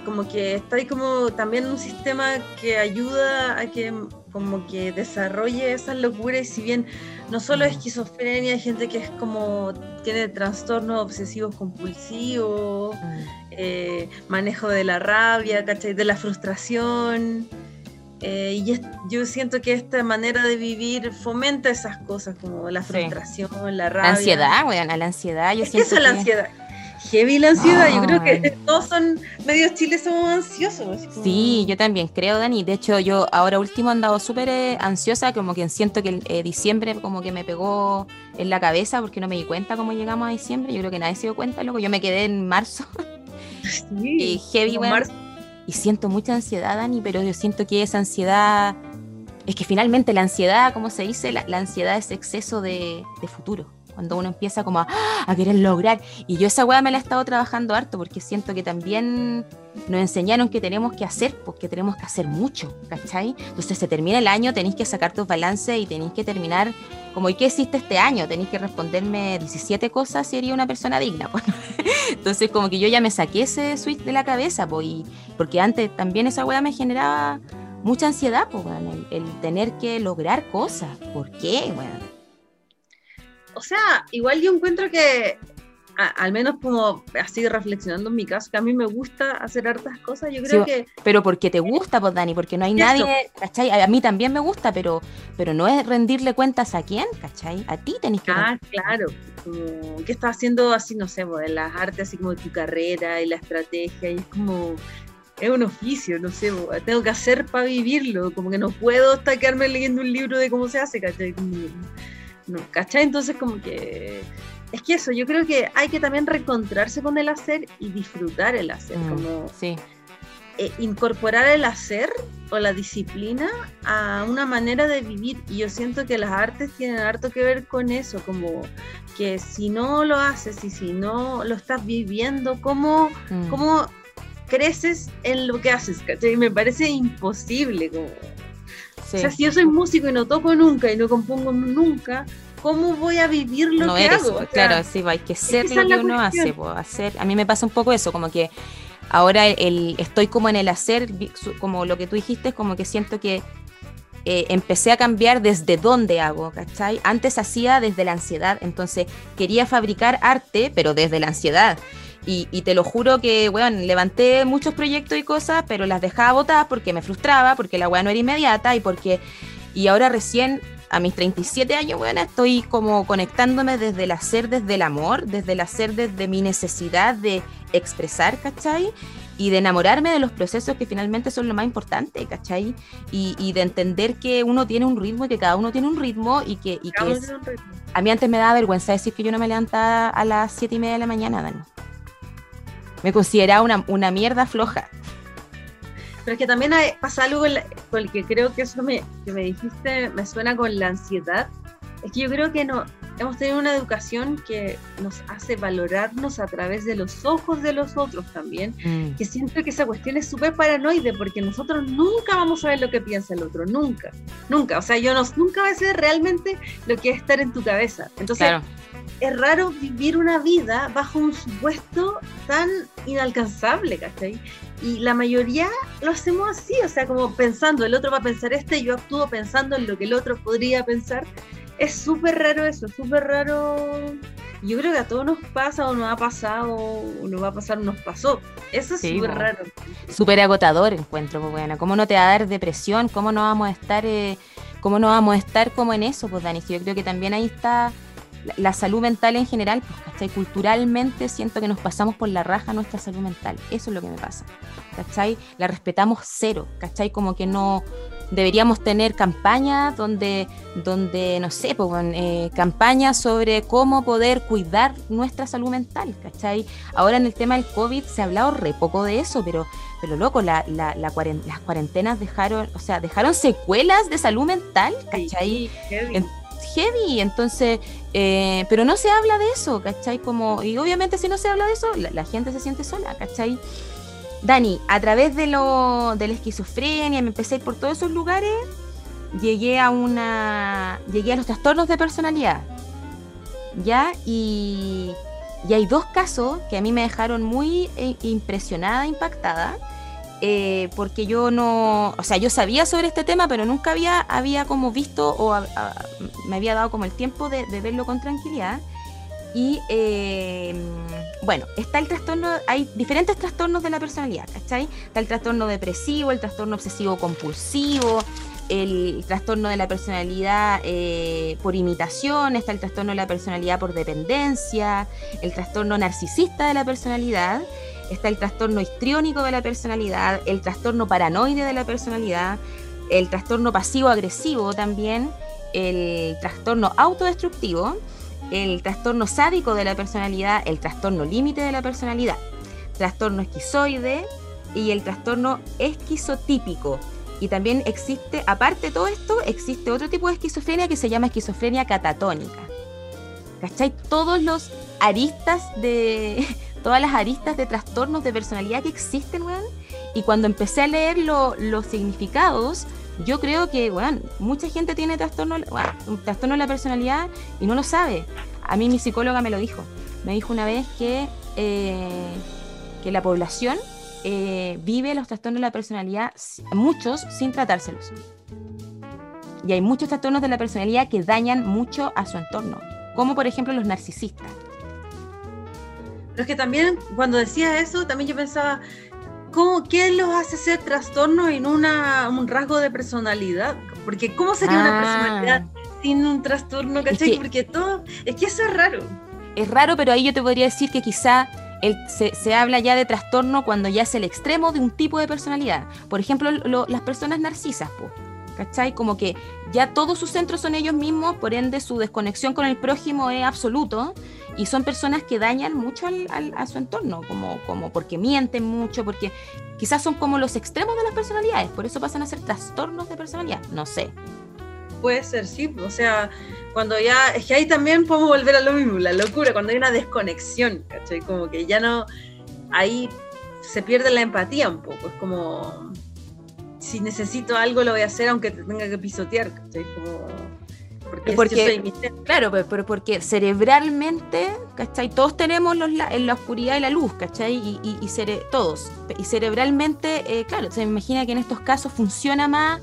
[0.05, 3.93] como que está ahí como también un sistema que ayuda a que
[4.31, 6.85] como que desarrolle esa locura y si bien
[7.31, 12.95] no solo es esquizofrenia, hay gente que es como tiene trastornos obsesivos compulsivos,
[13.51, 15.93] eh, manejo de la rabia, ¿cachai?
[15.93, 17.47] De la frustración.
[18.23, 22.83] eh, y es- yo siento que esta manera de vivir fomenta esas cosas como la
[22.83, 24.09] frustración, la La rabia.
[24.11, 25.55] ansiedad, weón, a la ansiedad.
[25.55, 26.47] Yo es que esa es la ansiedad.
[27.09, 31.07] Heavy la ansiedad, yo creo que todos son, medios chiles somos ansiosos.
[31.07, 32.63] como- Sí, yo también creo, Dani.
[32.63, 36.23] De hecho, yo ahora último he andado súper eh, ansiosa, como que siento que el
[36.25, 39.91] eh, diciembre como que me pegó en la cabeza porque no me di cuenta cómo
[39.93, 40.73] llegamos a diciembre.
[40.73, 41.79] Yo creo que nadie se dio cuenta, loco.
[41.79, 42.85] Yo me quedé en marzo
[43.63, 45.11] Sí, y heavy, marzo.
[45.67, 48.75] Y siento mucha ansiedad, Dani, pero yo siento que esa ansiedad...
[49.47, 53.27] Es que finalmente la ansiedad, como se dice, la, la ansiedad es exceso de, de
[53.27, 53.65] futuro.
[53.93, 54.87] Cuando uno empieza como a,
[55.25, 56.01] a querer lograr.
[56.27, 59.45] Y yo esa weá me la he estado trabajando harto porque siento que también
[59.87, 63.35] nos enseñaron que tenemos que hacer, porque tenemos que hacer mucho, ¿cachai?
[63.37, 66.73] Entonces se termina el año, tenéis que sacar tus balances y tenéis que terminar
[67.13, 68.27] como, ¿y qué hiciste este año?
[68.27, 71.29] Tenéis que responderme 17 cosas si eres una persona digna.
[71.29, 71.43] pues.
[72.09, 75.05] Entonces como que yo ya me saqué ese switch de la cabeza, pues, y,
[75.37, 77.39] porque antes también esa weá me generaba
[77.83, 80.97] mucha ansiedad, pues, el, el tener que lograr cosas.
[81.13, 82.10] ¿Por qué, weón?
[83.53, 85.37] O sea, igual yo encuentro que,
[85.97, 89.67] a- al menos como así reflexionando en mi caso, que a mí me gusta hacer
[89.67, 92.71] hartas cosas, yo creo Sí, que Pero porque te gusta, pues, Dani, porque no hay
[92.73, 92.79] Eso.
[92.79, 93.69] nadie, ¿cachai?
[93.69, 95.01] A a mí también me gusta, pero,
[95.37, 97.65] pero no es rendirle cuentas a quién, ¿cachai?
[97.67, 98.31] A ti tenés que...
[98.31, 99.07] Ah, claro.
[99.43, 103.21] Como, ¿Qué estás haciendo así, no sé, pues, en las artes, así como tu carrera
[103.21, 104.11] y la estrategia?
[104.11, 104.75] Y es como,
[105.41, 108.31] es un oficio, no sé, pues, tengo que hacer para vivirlo.
[108.31, 111.35] Como que no puedo hasta quedarme leyendo un libro de cómo se hace, ¿cachai?
[112.47, 113.03] No, ¿cachai?
[113.03, 114.21] Entonces, como que.
[114.71, 118.55] Es que eso, yo creo que hay que también reencontrarse con el hacer y disfrutar
[118.55, 118.97] el hacer.
[118.97, 119.75] Mm, Como Sí,
[120.57, 122.09] eh, incorporar el hacer
[122.51, 123.49] o la disciplina
[123.83, 125.41] a una manera de vivir.
[125.49, 128.61] Y yo siento que las artes tienen harto que ver con eso, como
[129.17, 133.87] que si no lo haces y si no lo estás viviendo, ¿cómo, mm, cómo
[134.47, 136.01] creces en lo que haces?
[136.05, 136.37] ¿cachai?
[136.37, 137.89] Me parece imposible.
[137.89, 138.07] Como...
[139.11, 139.17] sí.
[139.17, 142.25] O sea, si yo soy músico y no toco nunca y no compongo nunca,
[142.61, 144.45] ¿cómo voy a vivir lo no que eres, hago?
[144.51, 147.13] claro, sí, hay que ser lo que uno hace, pues, hacer.
[147.19, 148.49] A mí me pasa un poco eso, como que
[149.09, 151.09] ahora el, estoy como en el hacer,
[151.59, 153.41] como lo que tú dijiste, como que siento que
[154.25, 157.01] eh, empecé a cambiar desde dónde hago, ¿cachai?
[157.03, 161.77] Antes hacía desde la ansiedad, entonces quería fabricar arte, pero desde la ansiedad.
[162.25, 166.67] Y, te lo juro que, weón, levanté muchos proyectos y cosas, pero las dejaba botadas
[166.67, 169.19] porque me frustraba, porque la weá no era inmediata y porque.
[169.73, 174.75] Y ahora recién, a mis 37 años, weón, estoy como conectándome desde el hacer, desde
[174.75, 177.41] el amor, desde el hacer, desde mi necesidad de
[177.73, 178.91] expresar, ¿cachai?
[179.41, 182.75] y de enamorarme de los procesos que finalmente son lo más importante, ¿cachai?
[183.11, 186.43] Y, de entender que uno tiene un ritmo y que cada uno tiene un ritmo
[186.45, 187.33] y que, y que es...
[187.95, 190.75] A mí antes me daba vergüenza decir que yo no me levantaba a las siete
[190.75, 191.57] y media de la mañana, Dani.
[193.03, 194.89] Me consideraba una, una mierda floja.
[196.23, 199.43] Pero es que también pasa algo con, el que creo que eso me, que me
[199.43, 201.47] dijiste me suena con la ansiedad.
[202.03, 202.85] Es que yo creo que no,
[203.21, 207.95] hemos tenido una educación que nos hace valorarnos a través de los ojos de los
[207.97, 209.15] otros también, mm.
[209.15, 212.89] que siento que esa cuestión es súper paranoide porque nosotros nunca vamos a ver lo
[212.89, 214.11] que piensa el otro, nunca,
[214.49, 217.53] nunca, o sea, yo no, nunca va a ser realmente lo que es estar en
[217.53, 218.09] tu cabeza.
[218.17, 218.61] Entonces,
[219.19, 222.69] es raro vivir una vida bajo un supuesto tan
[223.05, 224.39] inalcanzable, ¿cachai?
[224.81, 225.67] Y la mayoría
[226.01, 229.27] lo hacemos así, o sea, como pensando, el otro va a pensar este, yo actúo
[229.27, 231.25] pensando en lo que el otro podría pensar
[231.81, 234.13] es súper raro eso, súper raro.
[234.61, 237.51] Yo creo que a todos nos pasa o nos ha pasado o nos va a
[237.51, 238.39] pasar o nos pasó.
[238.71, 239.63] Eso es súper raro.
[240.07, 241.79] Súper agotador encuentro, pues bueno.
[241.79, 243.09] ¿Cómo no te va a dar depresión?
[243.09, 244.37] ¿Cómo no vamos a estar, eh,
[244.79, 246.61] cómo no vamos a estar como en eso, pues Dani?
[246.69, 247.91] Yo creo que también ahí está
[248.57, 250.29] la, salud mental en general, pues, ¿cachai?
[250.29, 253.57] Culturalmente siento que nos pasamos por la raja nuestra salud mental.
[253.71, 254.45] Eso es lo que me pasa,
[254.95, 255.37] ¿cachai?
[255.57, 257.11] La respetamos cero, ¿cachai?
[257.11, 257.83] Como que no,
[258.31, 260.47] deberíamos tener campañas donde,
[260.83, 266.65] donde no sé, pues, eh, campañas sobre cómo poder cuidar nuestra salud mental, ¿cachai?
[266.95, 269.67] Ahora en el tema del COVID se ha hablado re poco de eso, pero,
[269.99, 275.69] pero loco, la, la, las cuarentenas dejaron, o sea, dejaron secuelas de salud mental, ¿cachai?
[275.89, 276.25] heavy.
[276.73, 277.79] Heavy, entonces,
[278.13, 280.19] eh, pero no se habla de eso, ¿cachai?
[280.19, 283.59] Como, y obviamente si no se habla de eso, la, gente se siente sola, ¿cachai?
[284.41, 288.11] Dani, a través de, lo, de la esquizofrenia, me empecé a ir por todos esos
[288.11, 288.51] lugares,
[289.39, 290.99] llegué a una.
[291.11, 292.61] llegué a los trastornos de personalidad.
[293.85, 294.11] ¿Ya?
[294.25, 295.11] Y,
[295.67, 299.77] y hay dos casos que a mí me dejaron muy eh, impresionada, impactada.
[300.43, 304.65] Eh, porque yo no, o sea, yo sabía sobre este tema, pero nunca había, había
[304.65, 305.55] como visto o
[306.47, 308.79] me había dado como el tiempo de, de verlo con tranquilidad.
[309.53, 310.73] Y eh,
[311.43, 314.87] bueno, está el trastorno, hay diferentes trastornos de la personalidad, ¿cachai?
[315.05, 318.23] Está el trastorno depresivo, el trastorno obsesivo compulsivo,
[318.69, 323.93] el trastorno de la personalidad eh, por imitación, está el trastorno de la personalidad por
[323.93, 325.07] dependencia,
[325.41, 327.61] el trastorno narcisista de la personalidad,
[328.11, 332.59] está el trastorno histriónico de la personalidad, el trastorno paranoide de la personalidad,
[333.09, 335.31] el trastorno pasivo-agresivo también,
[335.73, 337.97] el trastorno autodestructivo
[338.51, 342.37] el trastorno sádico de la personalidad, el trastorno límite de la personalidad,
[342.97, 344.25] trastorno esquizoide
[344.75, 346.99] y el trastorno esquizotípico.
[347.39, 351.27] Y también existe, aparte de todo esto, existe otro tipo de esquizofrenia que se llama
[351.27, 352.59] esquizofrenia catatónica.
[353.61, 353.93] ¿Cachai?
[354.09, 354.69] Todos los
[354.99, 356.45] aristas de.
[356.83, 359.63] Todas las aristas de trastornos de personalidad que existen, weón.
[360.15, 362.87] Y cuando empecé a leer los significados,
[363.25, 365.57] yo creo que, bueno, mucha gente tiene trastorno,
[366.23, 367.27] trastorno de la personalidad
[367.59, 368.25] y no lo sabe.
[368.63, 369.83] A mí mi psicóloga me lo dijo.
[370.25, 372.33] Me dijo una vez que, eh,
[373.03, 373.77] que la población
[374.23, 376.31] eh, vive los trastornos de la personalidad,
[376.73, 378.11] muchos, sin tratárselos.
[379.67, 382.79] Y hay muchos trastornos de la personalidad que dañan mucho a su entorno,
[383.15, 384.47] como por ejemplo los narcisistas.
[386.41, 388.81] Pero es que también, cuando decía eso, también yo pensaba,
[389.51, 393.75] ¿cómo, ¿qué los hace ser trastornos no una, un rasgo de personalidad?
[394.05, 395.03] Porque ¿cómo sería una ah.
[395.03, 395.65] personalidad
[396.01, 397.37] sin un trastorno, ¿cachai?
[397.37, 399.03] Porque todo, es que eso es raro.
[399.55, 401.47] Es raro, pero ahí yo te podría decir que quizá
[401.83, 405.27] el, se, habla ya de trastorno cuando ya es el extremo de un tipo de
[405.27, 405.83] personalidad.
[406.09, 407.91] Por ejemplo, las personas narcisas,
[408.57, 408.93] ¿cachai?
[408.93, 409.35] Como que
[409.71, 413.43] ya todos sus centros son ellos mismos, por ende su desconexión con el prójimo es
[413.43, 414.13] absoluto
[414.57, 419.31] y son personas que dañan mucho a su entorno, como, como porque mienten mucho, porque
[419.77, 423.17] quizás son como los extremos de las personalidades, por eso pasan a ser trastornos de
[423.17, 424.11] personalidad, no sé.
[425.01, 426.29] Puede ser, sí, o sea,
[426.73, 429.77] cuando ya, es que ahí también podemos volver a lo mismo, la locura, cuando hay
[429.77, 431.21] una desconexión, ¿cachai?
[431.21, 432.05] Como que ya no,
[432.71, 433.09] ahí
[433.61, 435.90] se pierde la empatía un poco, es como,
[436.81, 439.85] si necesito algo lo voy a hacer aunque te tenga que pisotear, ¿cachai?
[439.95, 440.27] Como
[441.09, 441.93] Porque, porque
[442.25, 445.09] claro, pero, porque cerebralmente, ¿cachai?
[445.09, 447.55] Todos tenemos los, en la oscuridad y la luz, ¿cachai?
[447.55, 448.07] Y, y,
[448.49, 448.91] todos.
[449.17, 452.81] Y cerebralmente, eh, claro, se me imagina que en estos casos funciona más.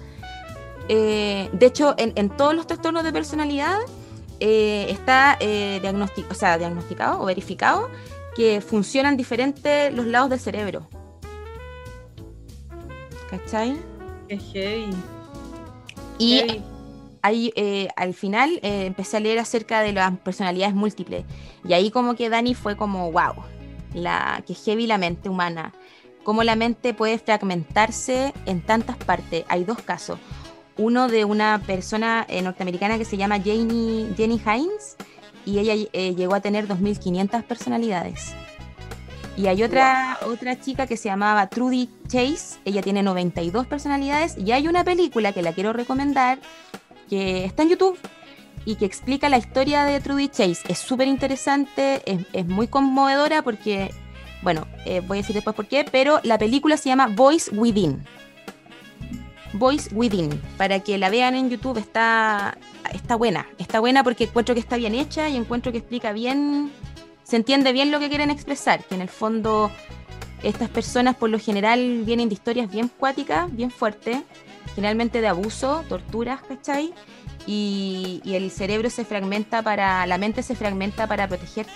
[0.88, 3.78] Eh, de hecho, en, en, todos los trastornos de personalidad
[4.40, 7.90] eh, está diagnosticado, o sea, diagnosticado o verificado
[8.36, 10.88] que funcionan diferentes los lados del cerebro.
[13.30, 13.78] ¿Cachai?
[14.28, 14.94] Qué heavy.
[16.18, 16.62] Y
[17.22, 21.24] ahí eh, al final eh, empecé a leer acerca de las personalidades múltiples.
[21.64, 23.34] Y ahí como que Dani fue como, wow,
[23.94, 25.72] la, que heavy la mente humana.
[26.24, 29.44] Cómo la mente puede fragmentarse en tantas partes.
[29.48, 30.18] Hay dos casos.
[30.76, 34.96] Uno de una persona eh, norteamericana que se llama Jenny, Jenny Hines
[35.44, 38.34] y ella llegó a tener 2.500 personalidades.
[39.38, 44.50] Y hay otra, otra chica que se llamaba Trudy Chase, ella tiene 92 personalidades y
[44.50, 46.40] hay una película que la quiero recomendar
[47.08, 47.96] que está en YouTube
[48.64, 50.62] y que explica la historia de Trudy Chase.
[50.66, 53.92] Es súper interesante, es, muy conmovedora porque,
[54.42, 58.04] bueno, eh, voy a decir después por qué, pero la película se llama Voice Within.
[59.52, 62.58] Voice Within, para que la vean en YouTube, está,
[62.92, 66.72] está buena, está buena porque encuentro que está bien hecha y encuentro que explica bien
[67.28, 69.70] se entiende bien lo que quieren expresar, que en el fondo
[70.42, 74.22] estas personas por lo general vienen de historias bien cuáticas, bien fuertes,
[74.74, 76.94] generalmente de abuso, torturas, ¿cachai?
[77.46, 81.72] Y, y, el cerebro se fragmenta para, la mente se fragmenta para protegerte.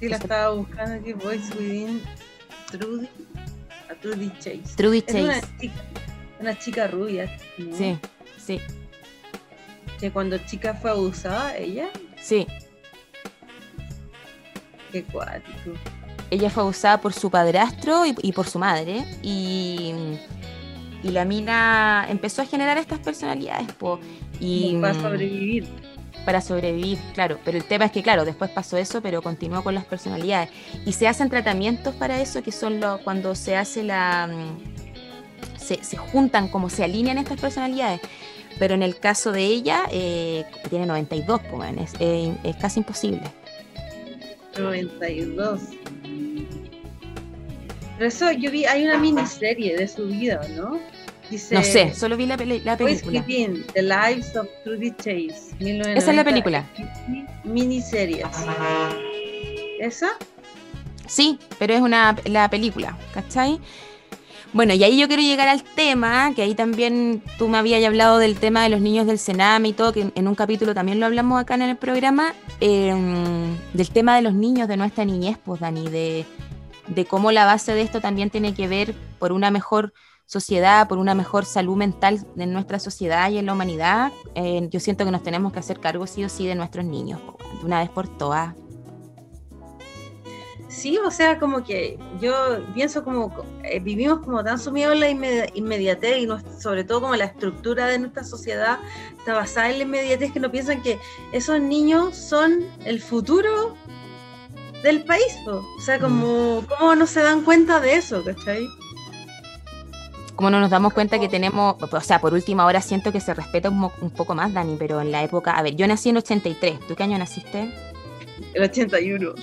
[0.00, 2.02] Sí, la estaba buscando aquí, Voice Within
[2.72, 3.08] Trudy,
[3.88, 4.76] a Trudy Chase.
[4.76, 5.22] Trudy Chase.
[5.22, 5.84] una chica,
[6.40, 7.38] una chica rubia.
[7.56, 7.98] Sí,
[8.36, 8.60] sí
[10.02, 11.88] que cuando chica fue abusada, ella.
[12.20, 12.44] Sí.
[14.90, 15.78] Qué cuático.
[16.28, 19.04] Ella fue abusada por su padrastro y, por su madre.
[19.22, 19.92] Y,
[21.04, 23.68] y, la mina empezó a generar estas personalidades.
[24.40, 25.68] y, para sobrevivir.
[26.24, 27.38] Para sobrevivir, claro.
[27.44, 30.50] Pero el tema es que, claro, después pasó eso, pero continuó con las personalidades.
[30.84, 34.26] Y se hacen tratamientos para eso, que son los, cuando se hace la.
[34.26, 38.00] Mm, se, se juntan, como se alinean estas personalidades
[38.58, 43.22] pero en el caso de ella, eh, tiene 92, pues, es, es casi imposible.
[44.58, 45.60] 92.
[47.98, 50.80] Pero eso yo vi, hay una miniserie de su vida, ¿no?
[51.30, 53.24] Dice, no sé, solo vi la, la película.
[53.72, 55.54] The Lives of Trudy Chase.
[55.60, 56.66] Esa es la película.
[57.44, 58.26] Miniseries.
[59.80, 60.10] ¿Esa?
[61.06, 63.60] Sí, pero es una la película, ¿cachai?
[64.52, 68.18] Bueno, y ahí yo quiero llegar al tema, que ahí también tú me habías hablado
[68.18, 71.06] del tema de los niños del Sename y todo, que en un capítulo también lo
[71.06, 75.60] hablamos acá en el programa, em, del tema de los niños de nuestra niñez, pues
[75.60, 76.26] Dani, de,
[77.08, 79.94] cómo la base de esto también tiene que ver por una mejor
[80.26, 84.12] sociedad, por una mejor salud mental en nuestra sociedad y en la humanidad.
[84.34, 87.20] Eh, yo siento que nos tenemos que hacer cargo sí o sí de nuestros niños,
[87.60, 88.54] de una vez por todas.
[90.72, 92.34] Sí, o sea, como que yo
[92.72, 95.10] pienso como eh, vivimos como tan sumidos en la
[95.54, 98.78] inmediatez y sobre todo como la estructura de nuestra sociedad
[99.18, 100.98] está basada en la inmediatez que no piensan que
[101.32, 103.76] esos niños son el futuro
[104.82, 105.36] del país.
[105.46, 106.66] O sea, como, mm.
[106.78, 108.66] ¿cómo no se dan cuenta de eso, cachai?
[110.36, 113.34] Como no nos damos cuenta que tenemos, o sea, por última hora siento que se
[113.34, 116.16] respeta un, un poco más, Dani, pero en la época, a ver, yo nací en
[116.16, 117.70] 83, ¿tú qué año naciste?
[118.54, 119.34] El 81.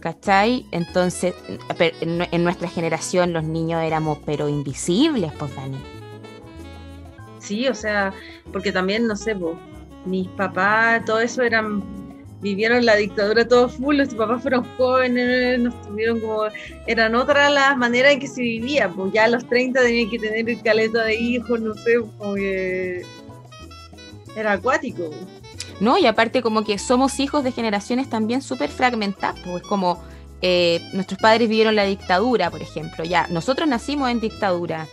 [0.00, 0.66] ¿Cachai?
[0.70, 1.34] Entonces,
[1.78, 5.78] en nuestra generación los niños éramos pero invisibles, pues Dani.
[7.38, 8.12] Sí, o sea,
[8.52, 9.56] porque también, no sé, pues,
[10.06, 11.82] mis papás, todo eso eran,
[12.40, 16.44] vivieron la dictadura todo full, los papás fueron jóvenes, nos tuvieron como,
[16.86, 20.18] eran otras las maneras en que se vivía, pues ya a los 30 tenían que
[20.18, 23.02] tener caleta de hijos, no sé, como que
[24.36, 25.10] era acuático.
[25.80, 25.98] ¿No?
[25.98, 30.00] Y aparte como que somos hijos de generaciones también súper fragmentadas, pues como
[30.42, 34.86] eh, nuestros padres vivieron la dictadura, por ejemplo, ya, nosotros nacimos en dictadura,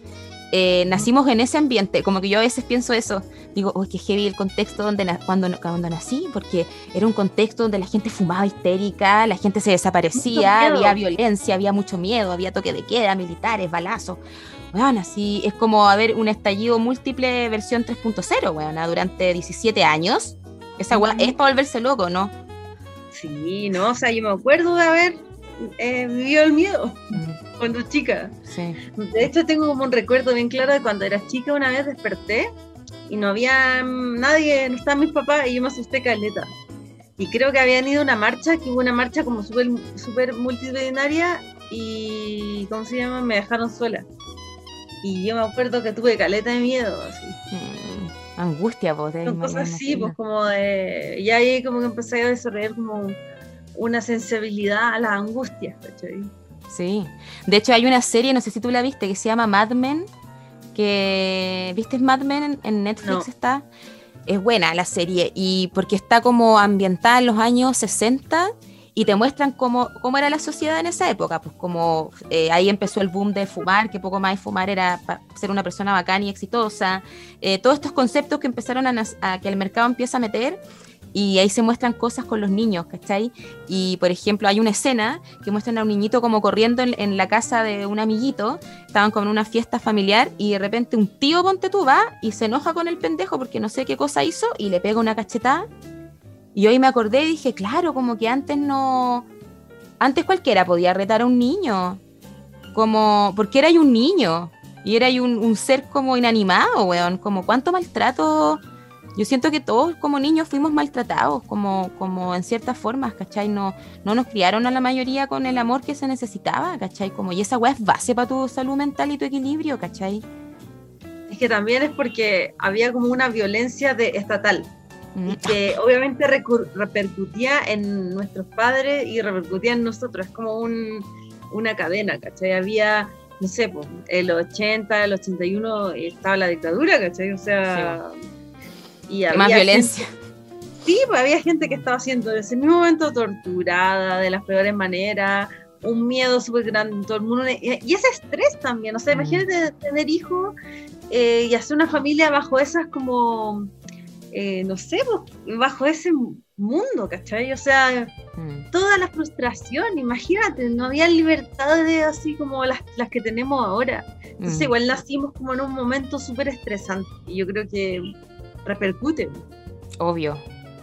[0.51, 3.21] eh, nacimos en ese ambiente, como que yo a veces pienso eso,
[3.53, 7.79] digo, uy, qué heavy el contexto donde cuando, cuando nací, porque era un contexto donde
[7.79, 12.71] la gente fumaba histérica, la gente se desaparecía, había violencia, había mucho miedo, había toque
[12.71, 14.17] de queda, militares, balazos.
[14.71, 20.36] Bueno, así es como haber un estallido múltiple versión 3.0, bueno, durante 17 años
[20.79, 22.29] esa weá es para volverse loco, ¿no?
[23.11, 25.15] Sí, no, o sea, yo me acuerdo de haber
[25.79, 27.57] eh, vivido el miedo mm.
[27.57, 28.29] cuando chica.
[28.43, 28.75] Sí.
[28.95, 32.51] De hecho, tengo como un recuerdo bien claro de cuando era chica, una vez desperté
[33.09, 36.45] y no había nadie, no estaban mis papás y yo me asusté caleta.
[37.17, 40.33] Y creo que habían ido a una marcha, que hubo una marcha como súper super
[40.33, 43.21] multitudinaria y, ¿cómo se llama?
[43.21, 44.05] Me dejaron sola.
[45.03, 47.25] y yo me acuerdo que tuve caleta de miedo, así.
[47.55, 47.76] Mm,
[48.37, 49.11] angustia, vos.
[49.11, 51.17] Son cosas así, pues como de...
[51.19, 53.07] Y ahí como que empecé a desarrollar como
[53.75, 56.23] una sensibilidad a las angustias, ¿cachai?
[56.69, 57.05] Sí.
[57.45, 59.71] De hecho hay una serie, no sé si tú la viste, que se llama Mad
[59.71, 60.05] Men,
[60.75, 61.73] que...
[61.75, 63.63] ¿Viste Mad Men en, Netflix está?
[64.25, 68.49] Es buena la serie, y porque está como ambientada en los años 60
[68.97, 72.67] y te muestran cómo, cómo era la sociedad en esa época, pues como eh, ahí
[72.67, 74.99] empezó el boom de fumar, que poco más de fumar era
[75.39, 77.03] ser una persona bacana y exitosa,
[77.39, 80.59] eh, todos estos conceptos que empezaron a, que el mercado empieza a meter
[81.13, 83.31] y ahí se muestran cosas con los niños, ¿cachai?
[83.67, 87.27] Y por ejemplo hay una escena que muestran a un niñito como corriendo en, la
[87.27, 91.43] casa de un amiguito, estaban como en una fiesta familiar y de repente un tío
[91.43, 94.47] ponte tú va y se enoja con el pendejo porque no sé qué cosa hizo
[94.57, 95.67] y le pega una cachetada
[96.57, 99.27] y hoy me acordé y dije, claro, como que antes no.
[99.99, 101.99] Antes cualquiera podía retar a un niño.
[102.73, 103.31] Como.
[103.35, 104.49] Porque era un niño.
[104.83, 107.19] Y era un, un ser como inanimado, weón.
[107.19, 108.57] Como cuánto maltrato.
[109.15, 113.49] Yo siento que todos como niños fuimos maltratados, como, como en ciertas formas, ¿cachai?
[113.49, 117.11] No, no nos criaron a la mayoría con el amor que se necesitaba, ¿cachai?
[117.11, 120.23] Como, y esa weá es base para tu salud mental y tu equilibrio, ¿cachai?
[121.29, 124.63] Es que también es porque había como una violencia de estatal,
[125.15, 130.27] y que obviamente repercutía en nuestros padres y repercutía en nosotros.
[130.27, 131.03] Es como un,
[131.51, 132.53] una cadena, ¿cachai?
[132.53, 137.31] Había, no sé, pues, el 80, el 81 estaba la dictadura, ¿cachai?
[137.31, 138.11] O sea,
[139.09, 140.05] y había más violencia.
[140.85, 144.73] sí, pues había gente que estaba siendo en ese mismo momento torturada de las peores
[144.73, 145.49] maneras,
[145.83, 149.21] un miedo súper grande en todo el mundo, y ese estrés también, o sea, mm.
[149.21, 150.55] imagínate tener hijos
[151.09, 153.67] eh, y hacer una familia bajo esas como
[154.31, 154.99] eh, no sé,
[155.57, 156.11] bajo ese
[156.57, 157.53] mundo, ¿cachai?
[157.53, 158.71] O sea, mm.
[158.71, 164.03] toda la frustración, imagínate, no había libertades así como las, que tenemos ahora.
[164.23, 164.63] Entonces, mm.
[164.63, 168.01] igual nacimos como en un momento súper estresante y yo creo que
[168.65, 169.29] repercute.
[169.99, 170.37] Obvio,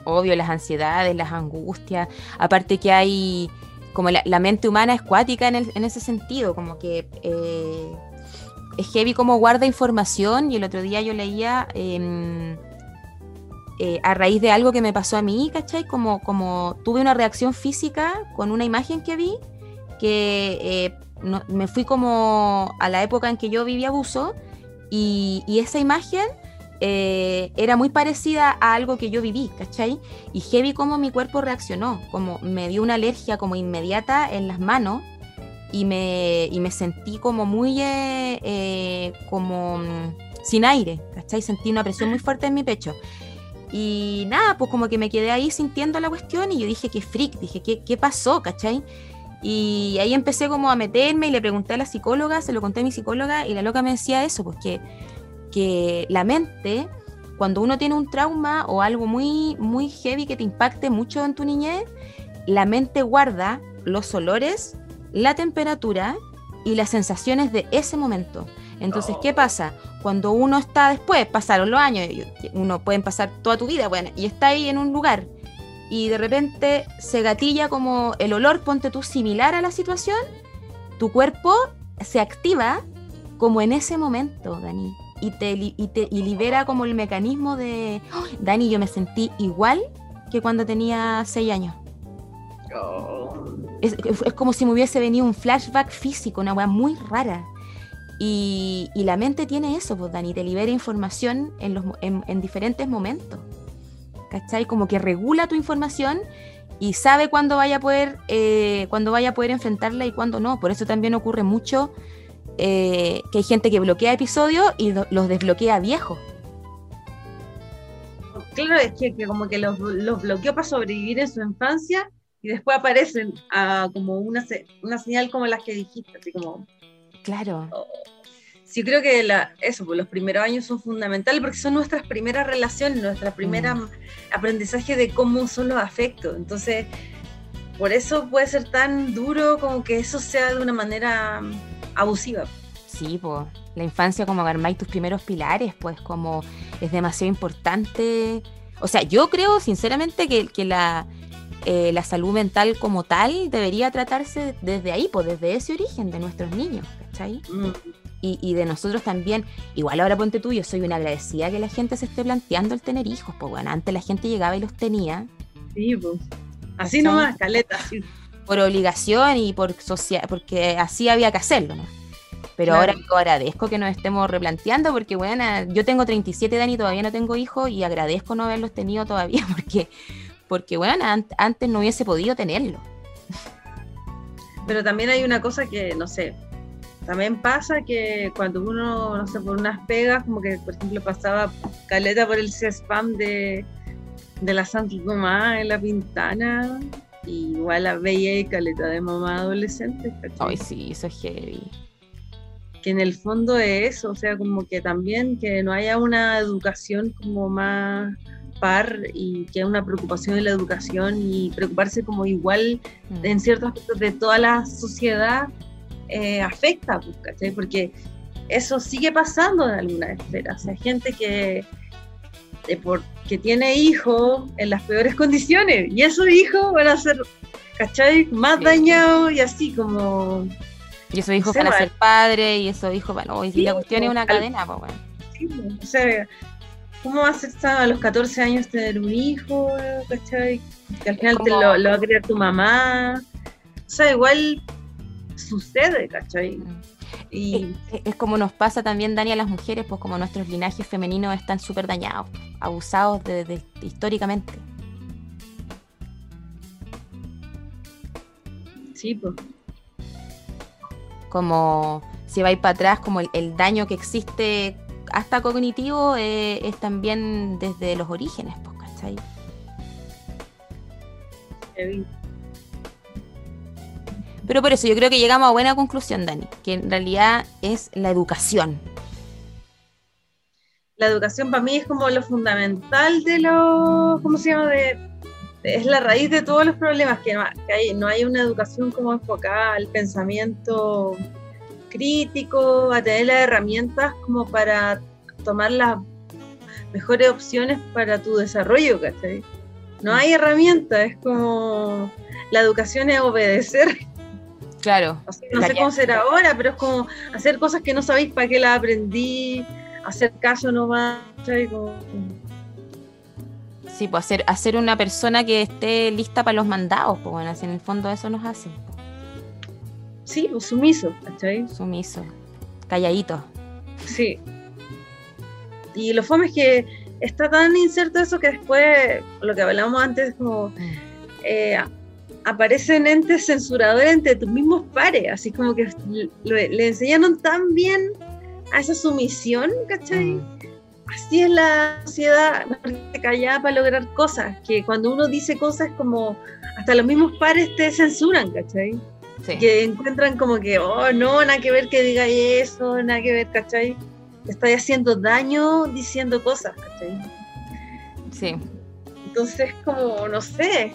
[0.05, 3.51] obvio, las ansiedades, las angustias, aparte que hay,
[3.93, 7.09] como la, mente humana es cuática en, en, ese sentido, como que...
[7.23, 7.93] Eh,
[8.77, 11.69] es heavy como guarda información y el otro día yo leía
[13.81, 15.85] eh, a raíz de algo que me pasó a mí, ¿cachai?
[15.85, 19.35] Como, como tuve una reacción física con una imagen que vi,
[19.99, 20.95] que eh,
[21.49, 24.35] me fui como a la época en que yo vivía abuso
[24.91, 26.25] y, esa imagen
[26.81, 29.99] eh, era muy parecida a algo que yo viví, ¿cachai?
[30.33, 34.61] Y heavy como mi cuerpo reaccionó, como me dio una alergia como inmediata en las
[34.61, 35.03] manos
[35.73, 37.83] y me, y me sentí como muy,
[39.31, 40.15] como mm,
[40.45, 41.43] sin aire, ¿cachai?
[41.43, 42.95] Sentí una presión muy fuerte en mi pecho.
[43.77, 47.01] Y nada, pues como que me quedé ahí sintiendo la cuestión y yo dije, qué
[47.01, 48.85] freak, dije, ¿qué, qué pasó, cachai?
[49.43, 52.81] Y ahí empecé como a meterme y le pregunté a la psicóloga, se lo conté
[52.81, 54.81] a mi psicóloga y la loca me decía eso, pues que,
[55.51, 56.89] que la mente,
[57.37, 61.35] cuando uno tiene un trauma o algo muy, muy heavy que te impacte mucho en
[61.35, 61.83] tu niñez,
[62.47, 64.77] la mente guarda los olores,
[65.11, 66.15] la temperatura
[66.65, 68.47] y las sensaciones de ese momento.
[68.81, 69.73] Entonces, ¿qué pasa?
[70.03, 72.09] Cuando uno está después, pasaron los años,
[72.53, 75.27] uno pueden pasar toda tu vida, bueno, y está ahí en un lugar
[75.91, 80.19] y de repente se gatilla como el olor, ponte tú, similar a la situación,
[80.99, 81.55] tu cuerpo
[82.01, 82.85] se activa
[83.39, 88.01] como en ese momento, Dani, y te, y te y libera como el mecanismo de,
[88.41, 89.81] Dani, yo me sentí igual
[90.31, 91.75] que cuando tenía seis años.
[92.77, 93.35] Oh.
[93.81, 97.45] Es, es, como si me hubiese venido un flashback físico, una weá muy rara.
[98.27, 103.39] Y, la mente tiene eso, pues Dani, te libera información en, los, en, diferentes momentos.
[104.31, 104.65] ¿Cachai?
[104.65, 106.21] Como que regula tu información
[106.81, 110.59] y sabe cuándo vaya a poder, eh, cuándo vaya a poder enfrentarla y cuándo no.
[110.59, 111.93] Por eso también ocurre mucho
[112.57, 116.19] eh, que hay gente que bloquea episodios y los desbloquea viejos.
[118.55, 122.11] Claro, es que, como que los, los, bloqueó para sobrevivir en su infancia
[122.41, 123.35] y después aparecen
[123.93, 124.47] como una,
[124.83, 126.67] una señal como las que dijiste, así como
[127.25, 127.71] Claro.
[128.75, 132.45] Sí, creo que la, eso, pues los primeros años son fundamentales porque son nuestras primeras
[132.45, 133.89] relaciones, nuestra primera mm.
[134.33, 136.35] aprendizaje de cómo son los afectos.
[136.35, 136.87] Entonces,
[137.79, 141.41] por eso puede ser tan duro como que eso sea de una manera
[141.95, 142.47] abusiva.
[142.89, 143.47] Sí, pues
[143.77, 146.43] la infancia como armáis tus primeros pilares, pues como
[146.81, 148.43] es demasiado importante.
[148.81, 151.07] O sea, yo creo sinceramente que, que la,
[151.65, 156.19] eh, la salud mental como tal debería tratarse desde ahí, pues desde ese origen de
[156.19, 157.41] nuestros niños, ¿cachai?
[157.53, 157.71] Mm.
[158.27, 159.45] Y, de nosotros también,
[159.75, 162.81] igual ahora ponte tú, yo soy una agradecida que la gente se esté planteando el
[162.81, 165.27] tener hijos, pues bueno, antes la gente llegaba y los tenía.
[165.75, 166.21] Sí, pues.
[166.79, 167.79] Así nomás, caleta,
[168.47, 171.85] Por obligación y por social, porque así había que hacerlo, ¿no?
[172.57, 176.79] Pero ahora yo agradezco que nos estemos replanteando porque, bueno, yo tengo 37 años y
[176.79, 179.89] todavía no tengo hijos y agradezco no haberlos tenido todavía porque,
[180.49, 181.05] porque bueno,
[181.37, 182.81] antes no hubiese podido tenerlo.
[184.67, 186.35] Pero también hay una cosa que, no sé,
[187.07, 191.53] también pasa que cuando uno, no sé, por unas pegas, como que por ejemplo pasaba
[191.87, 193.65] caleta por el spam de,
[194.41, 196.81] de la Santa Mamá en la Pintana,
[197.27, 200.13] y igual la veía y caleta de mamá adolescente.
[200.39, 201.63] Ay, sí, eso es heavy.
[202.83, 206.39] Que en el fondo es eso, o sea, como que también que no haya una
[206.39, 208.15] educación como más
[208.61, 212.81] par y que haya una preocupación de la educación y preocuparse como igual
[213.11, 213.25] mm.
[213.25, 215.49] en ciertos aspectos de toda la sociedad
[216.09, 217.51] eh, afecta, pues, ¿cachai?
[217.51, 217.93] Porque
[218.49, 220.63] eso sigue pasando en algunas esferas.
[220.63, 221.65] O sea, gente que,
[223.29, 227.19] que tiene hijos en las peores condiciones y esos hijos van a ser,
[227.79, 228.27] ¿cachai?
[228.27, 230.47] Más dañados y así como...
[231.13, 234.11] Y esos hijos van a ser padres y esos hijos, bueno, hoy la cuestión es
[234.11, 234.95] una cadena, pues bueno.
[235.39, 235.49] Sí,
[235.81, 236.29] o sea,
[237.03, 239.71] ¿cómo vas a estar a los 14 años tener un hijo,
[240.09, 240.61] ¿cachai?
[241.03, 243.23] Que al final te lo, lo va a criar tu mamá.
[243.87, 244.61] O sea, igual
[245.37, 246.57] sucede, ¿cachai?
[246.57, 246.83] Mm.
[247.31, 251.35] Y es, como nos pasa también, Dani, a las mujeres, pues como nuestros linajes femeninos
[251.35, 252.29] están súper dañados,
[252.61, 254.53] abusados de, históricamente.
[258.95, 259.35] Sí, pues.
[261.29, 264.77] Como si vais para atrás, como el, daño que existe
[265.13, 269.17] hasta cognitivo eh, es también desde los orígenes, pues, ¿cachai?
[274.47, 277.91] Pero por eso yo creo que llegamos a buena conclusión, Dani, que en realidad es
[277.95, 278.79] la educación.
[280.97, 284.69] La educación para mí es como lo fundamental de lo, ¿cómo se llama?
[284.69, 284.99] De,
[285.65, 289.13] es la raíz de todos los problemas, que, no, hay, no hay una educación como
[289.13, 291.17] enfocada al pensamiento
[291.89, 295.01] crítico, a tener las herramientas como para
[295.43, 295.99] tomar las
[296.93, 299.43] mejores opciones para tu desarrollo, ¿cachai?
[300.03, 302.11] No hay herramientas, es como
[302.51, 303.89] la educación es obedecer
[304.85, 305.19] Claro.
[305.51, 308.61] no sé cómo será ahora, pero es como hacer cosas que no sabéis para qué
[308.61, 309.65] las aprendí,
[310.05, 311.21] hacer caso nomás.
[313.97, 317.71] Sí, pues hacer, hacer una persona que esté lista para los mandados, pues bueno, en
[317.71, 318.69] el fondo eso nos hace.
[320.25, 321.67] Sí, pues sumiso, ¿cachai?
[321.67, 322.23] Sumiso,
[322.87, 323.43] calladito.
[324.05, 324.39] Sí.
[325.95, 326.87] Y lo fome es que
[327.21, 330.93] está tan inserto eso que después, lo que hablamos antes, como mm.
[331.43, 331.79] eh,
[332.45, 335.89] aparecen entes censuradores entre tus mismos pares, así como que
[336.45, 338.13] le, enseñaron tan bien
[338.73, 340.25] a esa sumisión, ¿cachai?
[340.25, 340.59] Mm.
[341.07, 342.67] Así es la sociedad
[343.23, 346.37] callada para lograr cosas, que cuando uno dice cosas como
[346.79, 348.99] hasta los mismos pares te censuran, ¿cachai?
[349.59, 353.49] Que encuentran como que, oh, no, nada que ver que diga eso, nada que ver,
[353.53, 353.97] ¿cachai?
[354.49, 357.21] Estoy haciendo daño diciendo cosas, ¿cachai?
[358.31, 358.57] Sí.
[359.27, 360.95] Entonces, como, no sé,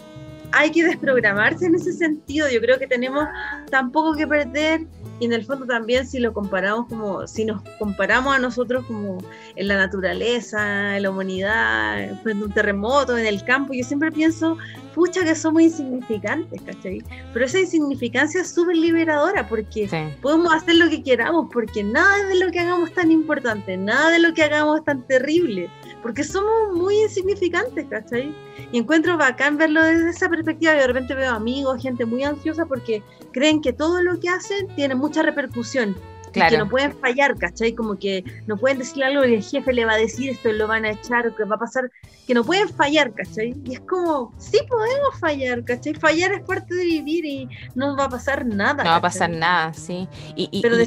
[0.51, 2.49] hay que desprogramarse en ese sentido.
[2.49, 3.25] Yo creo que tenemos
[3.69, 4.85] tan poco que perder
[5.19, 9.17] y en el fondo también si lo comparamos como, si nos comparamos a nosotros como
[9.55, 14.57] en la naturaleza, en la humanidad, en un terremoto, en el campo, yo siempre pienso,
[14.95, 17.03] pucha que somos insignificantes, ¿cachai?
[17.33, 19.89] Pero esa insignificancia es súper liberadora porque
[20.21, 24.11] podemos hacer lo que queramos, porque nada de lo que hagamos es tan importante, nada
[24.11, 25.69] de lo que hagamos es tan terrible
[26.01, 28.33] porque somos muy insignificantes, ¿cachai?
[28.71, 32.65] Y encuentro bacán verlo desde esa perspectiva, y de repente veo amigos, gente muy ansiosa
[32.65, 35.95] porque creen que todo lo que hacen tiene mucha repercusión.
[36.31, 36.49] Claro.
[36.49, 37.73] Y que no pueden fallar, ¿cachai?
[37.73, 40.53] Como que no pueden decir algo y el jefe le va a decir esto y
[40.53, 41.89] lo van a echar o que va a pasar,
[42.27, 43.55] que no pueden fallar, ¿cachai?
[43.65, 45.95] Y es como, sí podemos fallar, ¿cachai?
[45.95, 48.83] Fallar es parte de vivir y no va a pasar nada.
[48.83, 50.07] No va a pasar nada, sí.
[50.35, 50.85] Y, Pero de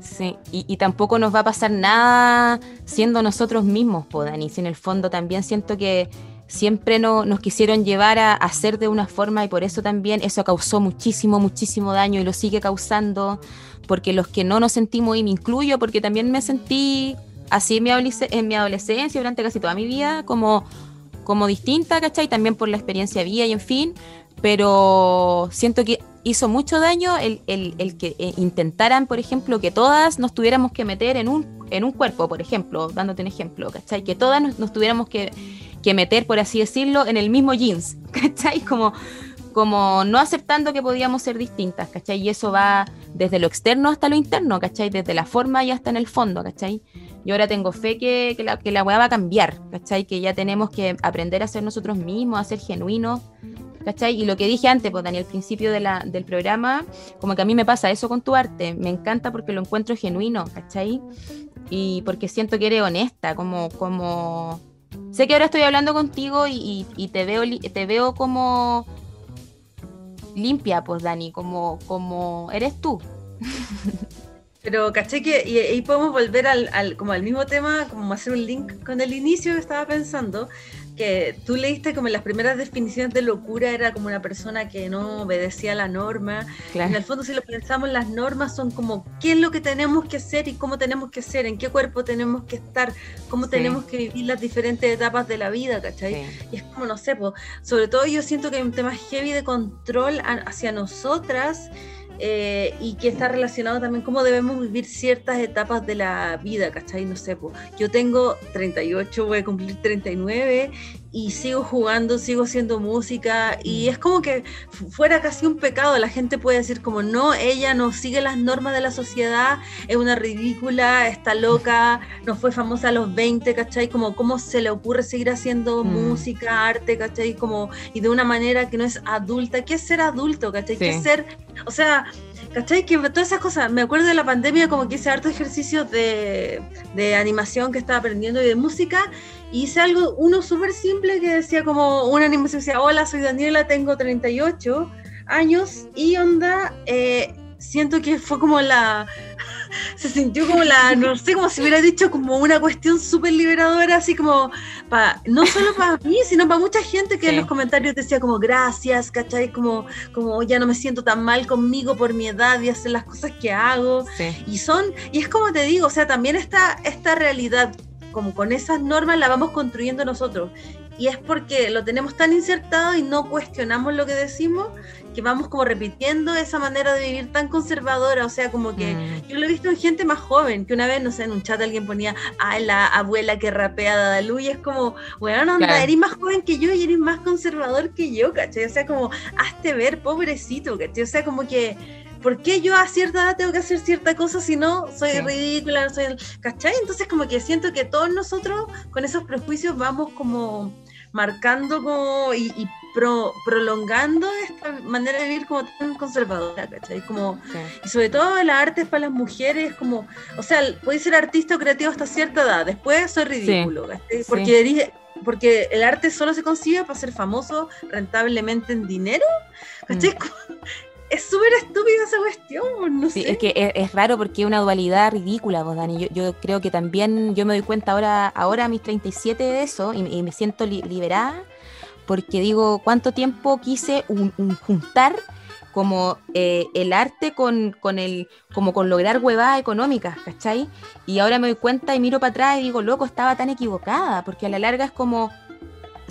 [0.00, 4.48] Sí, y, tampoco nos va a pasar nada siendo nosotros mismos, Podani.
[4.48, 6.08] Si en el fondo también siento que
[6.46, 10.44] siempre no, nos quisieron llevar a hacer de una forma y por eso también eso
[10.44, 13.40] causó muchísimo, muchísimo daño y lo sigue causando,
[13.86, 17.16] porque los que no nos sentimos, y me incluyo, porque también me sentí
[17.50, 20.64] así en mi, en mi adolescencia, durante casi toda mi vida, como,
[21.24, 22.28] como distinta, ¿cachai?
[22.28, 23.94] También por la experiencia vía y en fin,
[24.40, 25.98] pero siento que
[26.28, 27.40] hizo mucho daño el,
[27.96, 32.40] que eh, intentaran, por ejemplo, que todas nos tuviéramos que meter en un, cuerpo, por
[32.40, 34.04] ejemplo, dándote un ejemplo, ¿cachai?
[34.04, 35.30] Que todas nos, tuviéramos que,
[35.94, 38.60] meter, por así decirlo, en el mismo jeans, ¿cachai?
[38.60, 38.92] Como,
[39.54, 42.20] como no aceptando que podíamos ser distintas, ¿cachai?
[42.20, 44.90] Y eso va desde lo externo hasta lo interno, ¿cachai?
[44.90, 46.82] Desde la forma y hasta en el fondo, ¿cachai?
[47.24, 50.04] Y ahora tengo fe que, la, que la va a cambiar, ¿cachai?
[50.04, 53.20] Que ya tenemos que aprender a ser nosotros mismos, a ser genuinos
[53.84, 54.20] ¿cachai?
[54.20, 56.84] Y lo que dije antes, pues Dani, al principio del programa,
[57.20, 59.96] como que a mí me pasa eso con tu arte, me encanta porque lo encuentro
[59.96, 61.00] genuino, ¿cachai?
[61.70, 64.60] Y porque siento que eres honesta, como, como...
[65.12, 68.86] Sé que ahora estoy hablando contigo y, te, veo, te veo como
[70.34, 73.00] limpia, pues Dani, como, como eres tú.
[74.62, 78.44] Pero caché que y ahí podemos volver al, como al mismo tema, como hacer un
[78.44, 80.48] link con el inicio que estaba pensando,
[80.98, 85.22] que tú leíste como las primeras definiciones de locura era como una persona que no
[85.22, 86.46] obedecía la norma.
[86.74, 90.06] En el fondo, si lo pensamos, las normas son como qué es lo que tenemos
[90.06, 92.92] que hacer y cómo tenemos que ser, en qué cuerpo tenemos que estar,
[93.30, 96.26] cómo tenemos que vivir las diferentes etapas de la vida, ¿cachai?
[96.50, 97.32] Y es como, no sé, pues,
[97.62, 101.70] sobre todo yo siento que hay un tema heavy de control hacia nosotras
[102.18, 107.04] eh, y que está relacionado también cómo debemos vivir ciertas etapas de la vida, ¿cachai?
[107.04, 110.70] No sé, pues, yo tengo 38, voy a cumplir 39
[111.10, 113.90] y sigo jugando, sigo haciendo música y mm.
[113.90, 114.44] es como que
[114.90, 118.74] fuera casi un pecado, la gente puede decir como no, ella no sigue las normas
[118.74, 123.88] de la sociedad, es una ridícula, está loca, no fue famosa a los 20, ¿cachai?
[123.88, 125.88] Como cómo se le ocurre seguir haciendo mm.
[125.88, 127.34] música, arte, ¿cachai?
[127.34, 130.76] Como, y de una manera que no es adulta, ¿qué es ser adulto, ¿cachai?
[130.76, 131.24] ¿Qué es ser,
[131.66, 132.06] o sea,
[132.52, 132.86] ¿Cachai?
[132.86, 136.62] Que todas esas cosas, me acuerdo de la pandemia como que hice harto ejercicios de,
[136.94, 139.10] de animación que estaba aprendiendo y de música,
[139.52, 143.66] y hice algo, uno súper simple que decía como una animación, decía, hola, soy Daniela,
[143.66, 144.90] tengo 38
[145.26, 149.06] años, y onda, eh, siento que fue como la,
[149.96, 153.96] se sintió como la, no sé, como si hubiera dicho como una cuestión súper liberadora,
[153.96, 154.50] así como,
[154.88, 158.38] para no solo para mí, sino para mucha gente que en los comentarios decía como
[158.38, 159.52] gracias, ¿cachai?
[159.52, 163.04] Como, como ya no me siento tan mal conmigo por mi edad y hacer las
[163.04, 164.06] cosas que hago.
[164.46, 167.74] Y son, y es como te digo, o sea, también esta, esta realidad
[168.12, 170.50] como con esas normas la vamos construyendo nosotros.
[170.98, 174.68] Y es porque lo tenemos tan insertado y no cuestionamos lo que decimos
[175.18, 179.28] que vamos como repitiendo esa manera de vivir tan conservadora, o sea, como que mm.
[179.28, 181.42] yo lo he visto en gente más joven, que una vez, no sé, en un
[181.42, 185.96] chat alguien ponía, ay, la abuela que rapea Dadalú, y es como, bueno, anda, eres
[185.96, 188.66] más joven que yo y eres más conservador que yo, ¿cachai?
[188.66, 191.02] O sea, como, hazte ver, pobrecito, ¿cachai?
[191.02, 191.76] O sea, como que,
[192.22, 195.84] ¿por qué yo a cierta edad tengo que hacer cierta cosa si no soy ridícula,
[195.84, 196.74] no soy, ¿cachai?
[196.80, 200.72] Entonces como que siento que todos nosotros con esos prejuicios vamos como
[201.12, 202.68] marcando como y,
[203.44, 207.00] prolongando esta manera de vivir como tan conservadora, ¿cachai?
[207.06, 207.40] Como,
[207.84, 210.06] Y sobre todo el arte para las mujeres, como,
[210.36, 213.88] o sea, puedes ser artista o creativo hasta cierta edad, después soy ridículo,
[214.28, 214.92] Porque,
[215.24, 219.26] porque el arte solo se consigue para ser famoso rentablemente en dinero,
[219.86, 220.10] ¿cachai?
[220.10, 220.54] Mm
[221.10, 225.12] es súper estúpida esa cuestión, no sí, Es que es, raro porque es una dualidad
[225.12, 226.08] ridícula, vos, Dani.
[226.12, 229.94] Yo, creo que también yo me doy cuenta ahora, ahora a mis 37 de eso
[229.94, 231.42] y, me siento liberada
[232.06, 234.04] porque digo, ¿cuánto tiempo quise
[234.66, 235.16] juntar
[235.72, 240.68] como eh, el arte con, con, el, como con lograr huevadas económicas, ¿cachai?
[241.06, 244.24] Y ahora me doy cuenta y miro para atrás y digo, loco, estaba tan equivocada,
[244.24, 245.30] porque a la larga es como,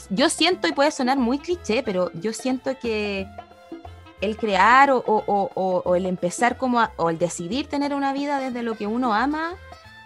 [0.09, 3.27] yo siento, y puede sonar muy cliché, pero yo siento que
[4.21, 8.87] el crear o, el empezar como o el decidir tener una vida desde lo que
[8.87, 9.55] uno ama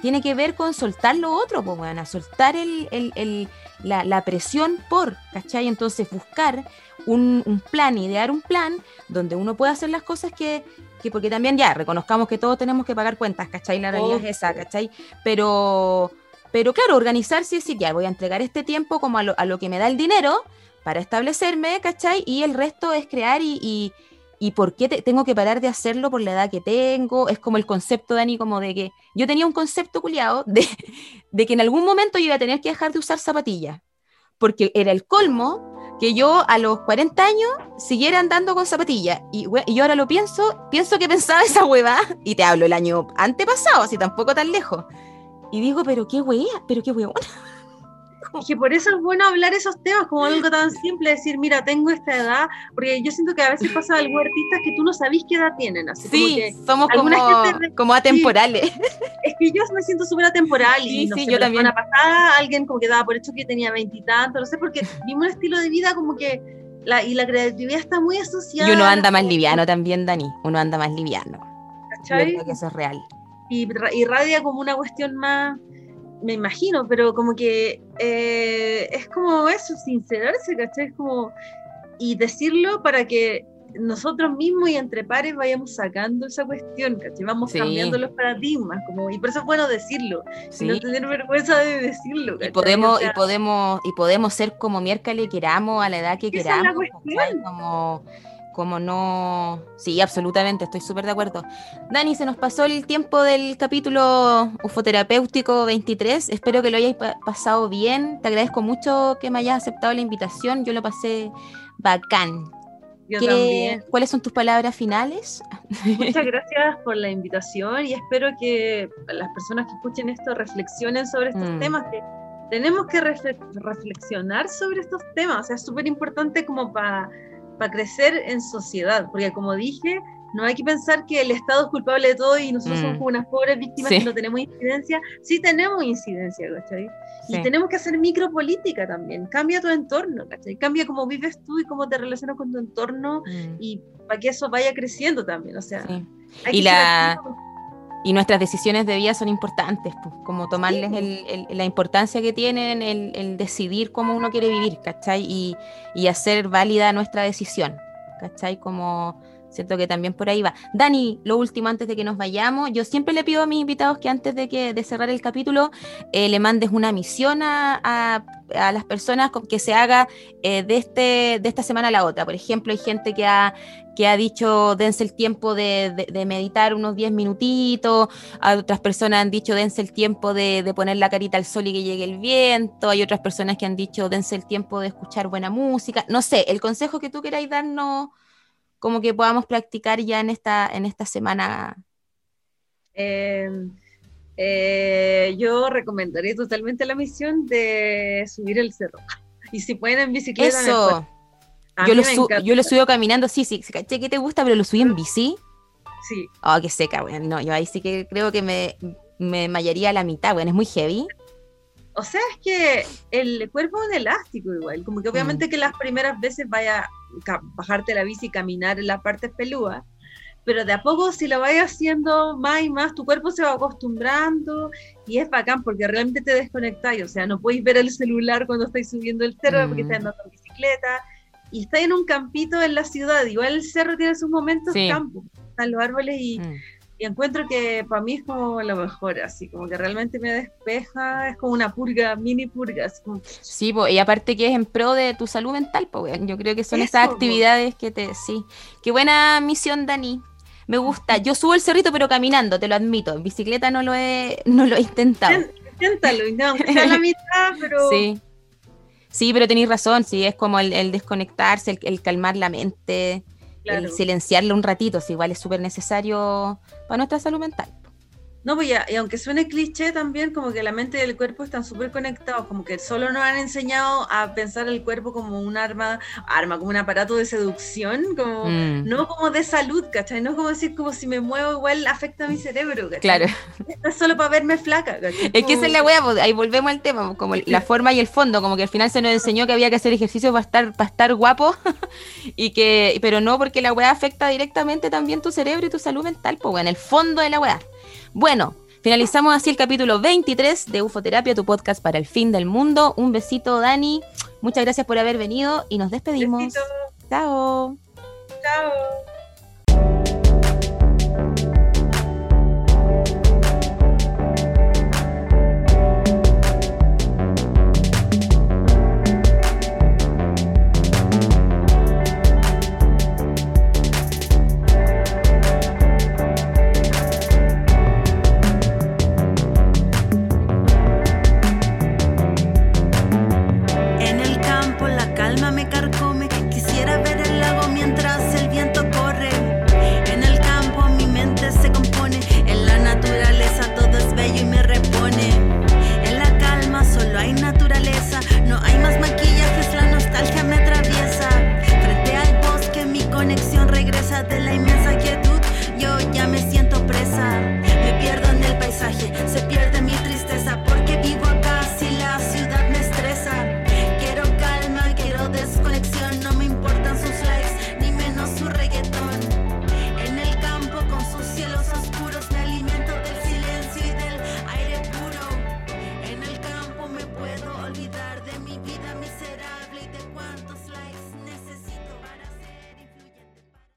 [0.02, 3.48] tiene que ver con soltar lo otro, pues bueno, soltar el,
[3.84, 5.68] la, presión por, ¿cachai?
[5.68, 6.66] Entonces buscar
[7.06, 8.74] un, plan, idear un plan
[9.08, 10.66] donde uno pueda hacer las cosas que,
[11.04, 13.80] que, porque también ya reconozcamos que todos tenemos que pagar cuentas, ¿cachai?
[13.80, 14.90] La realidad es esa, ¿cachai?
[15.24, 16.12] Pero,
[16.52, 19.46] pero claro, organizarse y decir, ya voy a entregar este tiempo como a lo, a
[19.46, 20.44] lo que me da el dinero
[20.84, 22.24] para establecerme, ¿cachai?
[22.26, 23.94] Y el resto es crear y,
[24.40, 27.30] y, por qué tengo que parar de hacerlo por la edad que tengo.
[27.30, 30.68] Es como el concepto, Dani, como de que yo tenía un concepto culiado de,
[31.32, 33.82] de que en algún momento yo iba a tener que dejar de usar zapatillas,
[34.38, 39.22] porque era el colmo que yo a los 40 años siguiera andando con zapatillas.
[39.32, 42.74] Y, y, yo ahora lo pienso, pienso que pensaba esa hueva, y te hablo el
[42.74, 44.86] año antepasado, así tampoco tan lejos.
[45.52, 47.28] Y digo, pero qué hueá, pero qué huevona.
[48.48, 51.90] Que por eso es bueno hablar esos temas como algo tan simple, decir, mira, tengo
[51.90, 55.24] esta edad, porque yo siento que a veces pasa algo artistas que tú no sabís
[55.28, 55.90] qué edad tienen.
[55.90, 57.10] Así sí, somos como,
[57.76, 58.72] como atemporales.
[59.24, 61.66] es que yo me siento súper atemporal y no sé, yo la también.
[61.66, 65.26] semana pasada alguien como que daba por hecho que tenía veintitantos, no sé, porque vimos
[65.26, 66.42] un estilo de vida como que
[66.86, 68.70] la, y la creatividad está muy asociada.
[68.70, 71.40] Y uno anda más liviano también, Dani, uno anda más liviano.
[71.90, 72.38] ¿Cachai?
[72.46, 73.00] que eso es real.
[73.50, 75.60] Y irradia como una cuestión más
[76.24, 80.88] me imagino, pero como que eh, es como eso, sincerarse, ¿cachai?
[80.88, 81.32] Es como,
[82.00, 83.46] y decirlo para que
[83.80, 87.26] nosotros mismos y entre pares vayamos sacando esa cuestión, ¿cachai?
[87.26, 90.24] Vamos cambiando los paradigmas, como, y por eso es bueno decirlo,
[90.62, 92.38] no tener vergüenza de decirlo.
[92.42, 96.76] Y podemos, y podemos, y podemos ser como miércoles queramos, a la edad que queramos,
[97.44, 98.04] como
[98.54, 99.62] como no...
[99.78, 101.44] Sí, absolutamente, estoy súper de acuerdo.
[101.90, 106.30] Dani, se nos pasó el tiempo del capítulo ufoterapéutico 23.
[106.30, 106.96] Espero que lo hayáis
[107.26, 108.20] pasado bien.
[108.22, 110.66] Te agradezco mucho que me hayas aceptado la invitación.
[110.66, 111.32] Yo lo pasé
[111.78, 112.52] bacán.
[113.10, 113.84] Yo también.
[113.90, 115.44] ¿Cuáles son tus palabras finales?
[115.86, 121.30] Muchas gracias por la invitación y espero que las personas que escuchen esto reflexionen sobre
[121.30, 121.60] estos mm.
[121.60, 122.02] temas que
[122.50, 125.40] tenemos que reflexionar sobre estos temas.
[125.40, 127.10] O sea, es súper importante como para
[127.62, 130.00] para crecer en sociedad, porque como dije,
[130.34, 132.98] no hay que pensar que el Estado es culpable de todo y nosotros somos mm.
[132.98, 135.00] como unas pobres víctimas que no tenemos incidencia.
[135.22, 136.90] Sí tenemos incidencia, ¿cachai?
[137.28, 139.28] Y tenemos que hacer micropolítica también.
[139.28, 140.56] Cambia tu entorno, ¿cachai?
[140.56, 143.58] Cambia cómo vives tú y cómo te relacionas con tu entorno mm.
[143.60, 145.86] y para que eso vaya creciendo también, o sea.
[146.52, 147.16] y la
[148.04, 150.92] y nuestras decisiones de vida son importantes, pues, como tomarles
[151.50, 155.24] la importancia que tienen el, decidir cómo uno quiere vivir, ¿cachai?
[155.28, 155.56] Y,
[155.94, 157.78] y, hacer válida nuestra decisión,
[158.20, 158.58] ¿cachai?
[158.58, 159.22] Como
[159.52, 160.54] siento que también por ahí va.
[160.74, 163.98] Dani, lo último antes de que nos vayamos, yo siempre le pido a mis invitados
[164.00, 165.72] que antes de, que, de cerrar el capítulo
[166.14, 170.08] eh, le mandes una misión a, a, las personas que se haga
[170.44, 172.26] eh, de, este, de esta semana a la otra.
[172.26, 173.54] Por ejemplo, hay gente que ha
[173.96, 178.08] que ha dicho dense el tiempo de, meditar unos 10 minutitos,
[178.40, 181.74] a otras personas han dicho dense el tiempo de, poner la carita al sol y
[181.74, 185.28] que llegue el viento, hay otras personas que han dicho dense el tiempo de escuchar
[185.28, 188.10] buena música, no sé, el consejo que tú queráis darnos,
[188.82, 191.78] como que podamos practicar ya en esta, en esta semana.
[192.94, 193.72] Em,
[194.36, 199.00] eh, yo recomendaría totalmente la misión de subir el cerro.
[199.54, 201.06] Y si pueden en bicicleta, Eso
[201.86, 202.04] yo lo,
[202.42, 205.36] yo lo subo caminando, sí, sí, caché que te gusta, pero lo subí en bici.
[206.08, 206.28] Sí.
[206.44, 208.78] Oh, qué seca, bueno, no, yo ahí sí que creo que me,
[209.20, 211.08] me mallaría a la mitad, bueno, es muy heavy.
[211.94, 215.50] O sea, es que el cuerpo es un elástico igual, como que obviamente mm.
[215.50, 216.86] que las primeras veces vaya
[217.28, 219.84] a bajarte la bici y caminar en las partes peludas,
[220.46, 223.54] pero de a poco si lo vayas haciendo más y más, tu cuerpo se va
[223.54, 224.72] acostumbrando
[225.06, 228.66] y es bacán porque realmente te desconectáis, o sea, no podéis ver el celular cuando
[228.66, 229.86] estáis subiendo el cerro porque mm.
[229.86, 231.04] estás andando en bicicleta,
[231.52, 233.26] y está en un campito en la ciudad.
[233.26, 236.56] Igual el cerro tiene sus momentos campo, están los árboles y, mm.
[237.02, 241.30] Y, encuentro que para mí es como lo mejor, así como que realmente me despeja,
[241.30, 242.92] es como una purga, mini purga.
[243.42, 246.64] Sí, y aparte que es en pro de tu salud mental, pues yo creo que
[246.64, 248.14] son esas actividades que te...
[248.16, 248.44] Sí,
[248.82, 250.22] qué buena misión, Dani.
[250.68, 251.18] Me gusta.
[251.18, 253.14] Yo subo el cerrito, pero caminando, te lo admito.
[253.14, 255.42] En bicicleta no lo he, no lo he intentado.
[255.74, 257.90] Inténtalo, no, sea la mitad, pero...
[257.90, 258.22] Sí.
[259.10, 263.24] Sí, pero tenéis razón, sí, es como el, desconectarse, el, calmar la mente,
[263.66, 267.81] el silenciarla un ratito, sí, igual es súper necesario para nuestra salud mental.
[268.44, 271.64] No, pues y aunque suene cliché también, como que la mente y el cuerpo están
[271.64, 276.00] súper conectados, como que solo nos han enseñado a pensar el cuerpo como un arma,
[276.26, 278.88] arma, como un aparato de seducción, como mm.
[278.88, 280.22] no como de salud, ¿cachai?
[280.22, 283.02] No como decir como si me muevo igual afecta a mi cerebro, ¿cachai?
[283.02, 283.26] Claro.
[283.84, 285.30] es solo para verme flaca, ¿cachai?
[285.34, 288.00] Es que esa es la wea, pues, ahí volvemos al tema, como la forma y
[288.00, 290.42] el fondo, como que al final se nos enseñó que había que hacer ejercicio para
[290.42, 291.56] estar, para estar guapo,
[292.36, 296.04] y que, pero no porque la wea afecta directamente también tu cerebro y tu salud
[296.04, 297.60] mental, pues en el fondo de la wea.
[298.14, 302.94] Bueno, finalizamos así el capítulo 23 de Ufoterapia, tu podcast para el fin del mundo.
[302.98, 304.02] Un besito, Dani.
[304.42, 306.54] Muchas gracias por haber venido y nos despedimos.
[307.10, 307.78] Chao.
[308.42, 309.11] Chao.